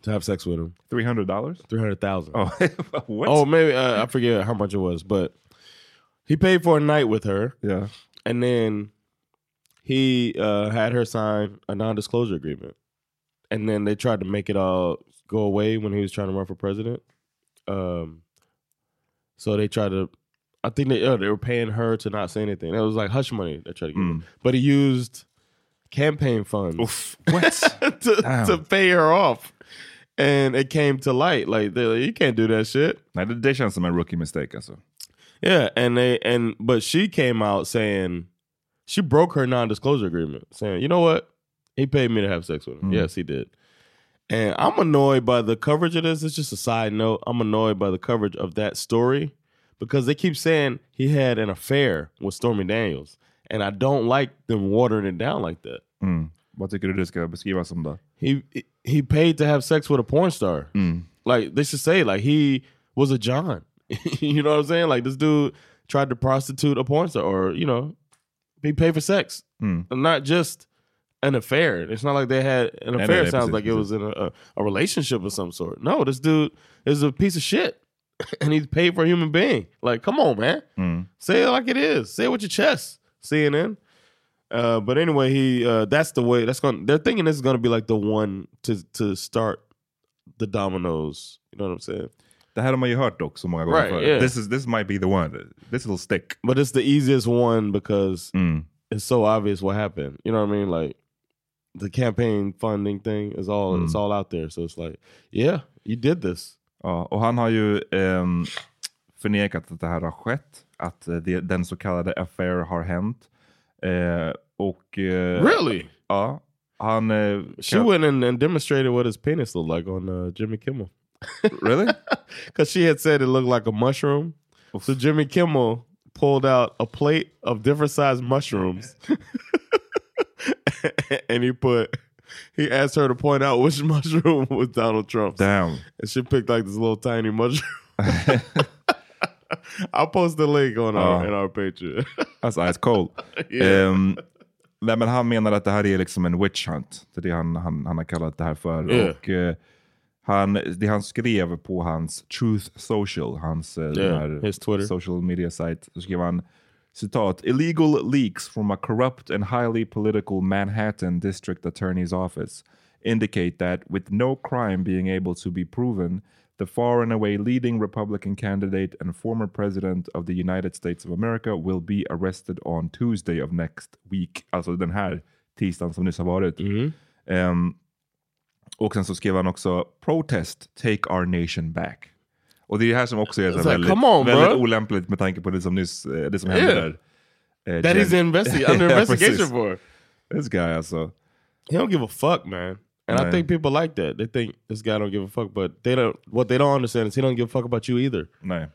to 0.03 0.11
have 0.13 0.25
sex 0.25 0.47
with 0.47 0.59
him. 0.59 0.75
Three 0.91 1.05
hundred 1.05 1.27
dollars? 1.27 1.61
Three 1.69 1.81
hundred 1.81 2.01
thousand. 2.01 2.35
Oh, 2.37 2.51
what? 3.07 3.29
Oh, 3.29 3.45
maybe 3.45 3.75
uh, 3.75 4.03
I 4.03 4.07
forget 4.07 4.45
how 4.45 4.55
much 4.55 4.75
it 4.75 4.79
was, 4.79 5.03
but 5.03 5.35
he 6.25 6.37
paid 6.37 6.63
for 6.63 6.77
a 6.79 6.81
night 6.81 7.09
with 7.09 7.25
her, 7.25 7.57
yeah. 7.63 7.89
and 8.25 8.43
then 8.43 8.91
he 9.83 10.35
uh, 10.39 10.71
had 10.71 10.93
her 10.93 11.05
sign 11.05 11.59
a 11.69 11.75
non-disclosure 11.75 12.37
agreement, 12.37 12.77
and 13.51 13.69
then 13.69 13.85
they 13.85 13.97
tried 13.97 14.21
to 14.21 14.27
make 14.27 14.49
it 14.49 14.57
all 14.57 15.05
go 15.27 15.39
away 15.39 15.79
when 15.79 15.93
he 15.93 16.01
was 16.01 16.13
trying 16.13 16.29
to 16.29 16.35
run 16.35 16.47
for 16.47 16.55
president. 16.55 17.03
Um, 17.67 18.23
so 19.37 19.57
they 19.57 19.67
tried 19.67 19.91
to, 19.91 20.09
I 20.65 20.71
think 20.71 20.89
they 20.89 21.05
uh, 21.05 21.17
they 21.17 21.29
were 21.29 21.37
paying 21.37 21.69
her 21.69 21.97
to 21.99 22.11
not 22.11 22.31
say 22.31 22.43
anything. 22.43 22.75
It 22.75 22.81
was 22.81 22.95
like 22.95 23.11
hush 23.11 23.33
money 23.33 23.61
they 23.65 23.73
tried 23.73 23.89
to 23.89 23.95
give, 23.95 24.03
him. 24.03 24.25
but 24.43 24.55
he 24.55 24.61
used 24.61 25.25
campaign 25.91 26.45
funds 26.45 26.79
Oof. 26.81 27.17
What? 27.31 27.53
to 28.01 28.45
to 28.47 28.59
pay 28.59 28.91
her 28.91 29.13
off, 29.13 29.53
and 30.17 30.55
it 30.55 30.71
came 30.71 30.99
to 31.01 31.13
light. 31.13 31.49
Like, 31.49 31.75
they're 31.75 31.89
like, 31.89 32.03
you 32.03 32.13
can't 32.13 32.37
do 32.37 32.47
that 32.49 32.67
shit. 32.67 33.01
Nej, 33.15 33.27
det, 33.27 33.35
det 33.43 33.55
känns 33.55 33.75
som 33.75 33.85
en 33.85 33.95
rookie 33.95 34.17
mistake 34.17 34.55
alltså. 34.55 34.79
Yeah, 35.43 35.71
and 35.77 35.97
they 35.97 36.19
and 36.21 36.55
but 36.61 36.83
she 36.83 37.09
came 37.09 37.43
out 37.43 37.67
saying 37.67 38.27
she 38.87 39.01
broke 39.03 39.35
her 39.35 39.47
non-disclosure 39.47 40.07
agreement, 40.07 40.47
saying, 40.53 40.81
"You 40.81 40.89
know 40.89 41.01
what? 41.01 41.29
He 41.77 41.87
paid 41.87 42.11
me 42.11 42.21
to 42.21 42.29
have 42.29 42.45
sex 42.45 42.67
with 42.67 42.81
him. 42.81 42.91
Mm. 42.91 42.95
Yes, 42.95 43.17
he 43.17 43.25
did." 43.25 43.51
And 44.31 44.55
I'm 44.57 44.79
annoyed 44.79 45.25
by 45.25 45.43
the 45.43 45.57
coverage 45.57 45.97
of 45.97 46.05
this. 46.05 46.23
It's 46.23 46.37
just 46.37 46.53
a 46.53 46.57
side 46.57 46.93
note. 46.93 47.23
I'm 47.27 47.41
annoyed 47.41 47.79
by 47.79 47.91
the 47.91 47.99
coverage 47.99 48.37
of 48.37 48.55
that 48.55 48.77
story 48.77 49.35
because 49.87 50.07
they 50.07 50.15
keep 50.15 50.37
saying 50.37 50.79
he 50.97 51.09
had 51.09 51.39
an 51.39 51.51
affair 51.51 52.11
with 52.21 52.35
Stormy 52.35 52.65
Daniels, 52.65 53.19
and 53.51 53.63
I 53.63 53.71
don't 53.71 54.07
like 54.07 54.31
them 54.47 54.71
watering 54.71 55.07
it 55.07 55.19
down 55.19 55.43
like 55.43 55.63
that. 55.63 55.81
Mm. 56.03 56.31
Vad 56.57 56.71
tycker 56.71 56.89
du 56.89 56.95
det 56.95 57.07
ska 57.07 57.27
beskrivas 57.29 57.69
som 57.69 57.83
då? 57.83 57.99
He 58.17 58.43
he 58.85 59.03
paid 59.03 59.39
to 59.39 59.45
have 59.45 59.63
sex 59.63 59.91
with 59.91 60.01
a 60.01 60.05
porn 60.05 60.31
star. 60.31 60.67
Mm. 60.75 61.03
Like 61.25 61.55
they 61.55 61.65
should 61.65 61.81
say 61.81 62.05
like 62.05 62.21
he 62.23 62.63
was 62.95 63.11
a 63.11 63.19
John. 63.19 63.63
you 64.21 64.43
know 64.43 64.51
what 64.51 64.59
I'm 64.61 64.67
saying? 64.67 64.89
Like 64.89 65.05
this 65.05 65.17
dude 65.17 65.53
tried 65.89 66.09
to 66.11 66.17
prostitute 66.17 66.79
a 66.79 66.85
porn 66.85 67.09
star, 67.09 67.23
or 67.23 67.53
you 67.53 67.67
know, 67.67 67.97
he 68.63 68.73
paid 68.73 68.95
for 68.95 69.01
sex, 69.01 69.45
Mm. 69.63 69.87
Not 69.91 70.25
just 70.25 70.67
an 71.23 71.35
affair. 71.35 71.91
It's 71.93 72.03
not 72.05 72.15
like 72.15 72.29
they 72.29 72.43
had 72.43 72.71
an 72.83 73.01
affair. 73.01 73.25
yeah, 73.25 73.31
sounds 73.31 73.51
precis, 73.51 73.53
like 73.53 73.65
it 73.65 73.75
was 73.75 73.93
in 73.93 74.03
a, 74.03 74.09
a, 74.09 74.33
a 74.57 74.65
relationship 74.65 75.25
of 75.25 75.33
some 75.33 75.53
sort. 75.53 75.83
No, 75.83 76.05
this 76.05 76.21
dude 76.21 76.51
is 76.85 77.03
a 77.03 77.13
piece 77.13 77.37
of 77.37 77.43
shit, 77.43 77.81
and 78.41 78.53
he's 78.53 78.67
paid 78.67 78.95
for 78.95 79.05
a 79.05 79.07
human 79.07 79.31
being. 79.33 79.67
Like, 79.83 80.03
come 80.03 80.19
on, 80.21 80.39
man, 80.39 80.63
Mm. 80.79 81.07
say 81.19 81.43
it 81.43 81.49
like 81.51 81.69
it 81.69 81.77
is. 81.77 82.15
Say 82.15 82.25
it 82.25 82.31
with 82.33 82.43
your 82.43 82.49
chest. 82.49 83.01
CNN. 83.25 83.77
Uh, 84.51 84.81
but 84.81 84.99
anyway, 84.99 85.31
he 85.33 85.65
uh, 85.67 85.85
that's 85.87 86.13
the 86.13 86.23
way 86.23 86.45
that's 86.45 86.61
going. 86.61 86.87
They're 86.87 86.99
thinking 86.99 87.25
this 87.25 87.37
is 87.37 87.43
going 87.43 87.55
to 87.57 87.63
be 87.63 87.69
like 87.69 87.87
the 87.87 87.97
one 87.97 88.47
to 88.63 88.83
to 88.95 89.15
start 89.17 89.61
the 90.39 90.47
dominoes. 90.47 91.39
You 91.53 91.59
know 91.59 91.65
what 91.67 91.73
I'm 91.73 91.81
saying? 91.81 92.09
Det 92.55 92.61
här 92.61 92.71
har 92.71 92.77
man 92.77 92.89
ju 92.91 92.97
hört 92.97 93.19
dock 93.19 93.39
så 93.39 93.49
många 93.49 93.65
gånger 93.65 93.91
Right, 93.93 94.09
yeah. 94.09 94.21
This, 94.21 94.37
is, 94.37 94.49
this 94.49 94.67
might 94.67 94.87
be 94.87 94.99
the 94.99 95.07
one. 95.07 95.31
This 95.71 95.87
will 95.87 95.97
stick. 95.99 96.37
But 96.43 96.59
it's 96.59 96.73
the 96.73 96.83
easiest 96.83 97.27
one 97.27 97.73
because 97.73 98.31
Mm. 98.35 98.65
it's 98.91 99.05
so 99.05 99.25
obvious 99.25 99.63
what 99.63 99.75
happened. 99.77 100.19
You 100.25 100.33
know 100.33 100.45
what 100.47 100.55
I 100.55 100.59
mean? 100.59 100.69
Like 100.71 100.97
the 101.75 101.89
campaign 101.89 102.53
funding 102.53 103.01
thing 103.01 103.33
is 103.39 103.49
all 103.49 103.83
it's 103.85 103.95
all 103.95 104.13
out 104.13 104.29
there. 104.31 104.51
So 104.51 104.65
it's 104.65 104.77
like, 104.77 105.01
yeah, 105.31 105.61
you 105.85 105.97
did 105.97 106.21
this. 106.21 106.59
Ja, 106.83 107.05
och 107.05 107.21
han 107.21 107.39
har 107.39 107.49
ju 107.49 107.81
ehm, 107.91 108.45
förnekat 109.23 109.73
att 109.73 109.81
det 109.81 109.87
här 109.87 110.01
har 110.01 110.11
skett. 110.11 110.65
Att 110.77 111.09
eh, 111.09 111.17
det, 111.17 111.41
den 111.41 111.65
så 111.65 111.77
kallade 111.77 112.13
affair 112.13 112.57
har 112.65 112.83
hänt. 112.83 113.19
Eh, 113.83 114.33
och... 114.57 114.99
eh, 114.99 115.45
Really? 115.45 115.87
Ja. 116.09 116.41
Han... 116.79 117.11
eh, 117.11 117.43
She 117.61 117.79
went 117.79 118.05
in 118.05 118.25
and 118.25 118.39
demonstrated 118.41 118.93
what 118.93 119.07
his 119.07 119.17
penis 119.17 119.55
looked 119.55 119.77
like 119.79 119.91
on 119.91 120.09
uh, 120.09 120.33
Jimmy 120.37 120.59
Kimmel. 120.59 120.89
Really? 121.63 121.87
Because 122.47 122.71
she 122.73 122.89
had 122.89 123.01
said 123.01 123.23
it 123.23 123.29
looked 123.29 123.55
like 123.55 123.69
a 123.69 123.73
mushroom. 123.73 124.35
So 124.81 124.95
Jimmy 124.95 125.27
Kimmel 125.27 125.85
pulled 126.15 126.47
out 126.47 126.75
a 126.81 126.87
plate 126.87 127.29
of 127.43 127.63
different 127.63 127.91
sized 127.93 128.23
mushrooms. 128.25 128.97
and 131.29 131.45
he 131.45 131.53
put, 131.53 131.95
he 132.57 132.71
asked 132.71 132.95
her 132.97 133.09
to 133.09 133.15
point 133.15 133.43
out 133.43 133.61
which 133.61 133.83
mushroom 133.93 134.47
was 134.51 134.69
Donald 134.69 135.09
Trump's. 135.09 135.39
Damn. 135.39 135.79
And 135.99 136.09
she 136.09 136.23
picked 136.23 136.49
like 136.49 136.65
this 136.65 136.77
little 136.77 136.97
tiny 136.97 137.31
mushroom. 137.31 137.71
I'll 139.93 140.07
post 140.07 140.37
the 140.39 140.47
link 140.47 140.79
on 140.79 140.97
our, 140.97 141.23
Oh. 141.25 141.29
in 141.29 141.33
our 141.35 141.49
Patreon. 141.49 142.05
That's 142.43 142.57
ice 142.59 142.79
cold. 142.79 143.11
Yeah. 143.51 143.89
Ehm, 143.91 144.17
nej, 144.81 144.97
men 144.97 145.09
han 145.09 145.29
menar 145.29 145.53
att 145.53 145.65
det 145.65 145.71
här 145.71 145.87
är 145.87 145.99
liksom 145.99 146.25
en 146.25 146.39
witch 146.43 146.69
hunt. 146.69 147.07
Det 147.15 147.21
är 147.21 147.23
det 147.23 147.31
han, 147.31 147.57
han, 147.57 147.87
han 147.87 147.97
har 147.97 148.05
kallat 148.05 148.39
det 148.39 148.45
här 148.45 148.55
för. 148.55 148.91
Yeah. 148.93 149.11
Och, 149.11 149.29
eh, 149.29 149.55
han, 150.25 150.53
det 150.77 150.87
han 150.87 151.03
skrev 151.03 151.57
på 151.57 151.83
hans 151.83 152.23
Truth 152.23 152.71
Social, 152.77 153.39
hans 153.39 153.79
eh, 153.79 153.93
Yeah, 153.93 154.19
här 154.21 154.81
social 154.87 155.23
media 155.23 155.51
site, 155.51 155.87
så 155.95 156.01
skrev 156.01 156.21
han 156.21 156.43
citat, 156.93 157.41
illegal 157.45 157.91
leaks 157.91 158.49
from 158.49 158.71
a 158.71 158.77
corrupt 158.77 159.31
and 159.31 159.45
highly 159.45 159.85
political 159.85 160.41
Manhattan 160.41 161.19
district 161.19 161.67
attorney's 161.67 162.13
office 162.13 162.63
indicate 163.05 163.59
that 163.59 163.91
with 163.91 164.11
no 164.11 164.37
crime 164.37 164.83
being 164.83 165.09
able 165.09 165.35
to 165.35 165.51
be 165.51 165.65
proven, 165.65 166.23
the 166.59 166.67
far 166.67 167.03
and 167.03 167.13
away 167.13 167.37
leading 167.37 167.79
Republican 167.79 168.37
candidate 168.37 168.95
and 169.01 169.17
former 169.17 169.47
president 169.47 170.09
of 170.15 170.27
the 170.27 170.35
United 170.35 170.77
States 170.77 171.05
of 171.05 171.11
America 171.11 171.57
will 171.57 171.81
be 171.81 172.07
arrested 172.11 172.61
on 172.65 172.89
Tuesday 172.91 173.41
of 173.41 173.53
next 173.53 173.97
week. 174.11 174.45
Alltså 174.51 174.77
den 174.77 174.91
här 174.91 175.23
tisdagen 175.59 175.95
som 175.95 176.05
nyss 176.05 176.19
har 176.19 176.25
varit. 176.25 176.61
Mm. 176.61 176.93
Ehm, 177.27 177.75
och 178.79 178.95
sen 178.95 179.05
så 179.05 179.15
skrev 179.15 179.37
han 179.37 179.47
också 179.47 179.85
protest, 180.01 180.75
take 180.75 181.11
our 181.11 181.27
nation 181.27 181.73
back. 181.73 182.12
Och 182.73 182.79
det 182.79 182.85
är 182.85 182.89
det 182.89 182.95
här 182.97 183.07
som 183.07 183.19
också 183.19 183.43
är 183.43 183.53
så 183.53 183.59
like, 183.59 183.69
väldigt, 183.69 183.91
come 183.91 184.07
on, 184.07 184.27
väldigt 184.27 184.57
olämpligt 184.59 185.09
med 185.09 185.19
tanke 185.19 185.41
på 185.41 185.51
det 185.51 185.61
som 185.61 185.75
nyss 185.75 186.07
eh, 186.07 186.31
det 186.31 186.39
som 186.39 186.51
hände 186.51 186.73
Yeah. 186.73 186.85
där. 186.85 186.99
Eh, 187.77 187.83
that 187.83 187.97
Jen- 187.97 188.05
he's 188.05 188.33
investi- 188.33 188.71
under 188.73 188.91
investigation 188.91 189.47
for. 189.47 189.79
This 190.35 190.49
guy 190.49 190.61
alltså. 190.73 191.11
He 191.71 191.79
don't 191.79 191.91
give 191.91 192.05
a 192.05 192.09
fuck, 192.09 192.45
man. 192.45 192.79
And 193.07 193.21
I 193.21 193.23
Man. 193.23 193.33
think 193.33 193.49
people 193.49 193.71
like 193.83 193.95
that. 193.95 194.19
They 194.19 194.27
think 194.29 194.55
this 194.69 194.83
guy 194.83 194.93
don't 194.93 195.11
give 195.11 195.25
a 195.25 195.29
fuck, 195.35 195.53
but 195.55 195.83
they 195.83 195.95
don't. 195.97 196.17
What 196.27 196.49
they 196.49 196.59
don't 196.59 196.75
understand 196.77 197.09
is 197.09 197.17
he 197.17 197.23
don't 197.23 197.35
give 197.37 197.45
a 197.45 197.49
fuck 197.53 197.65
about 197.65 197.89
you 197.89 197.99
either. 198.01 198.27
Nej. 198.41 198.69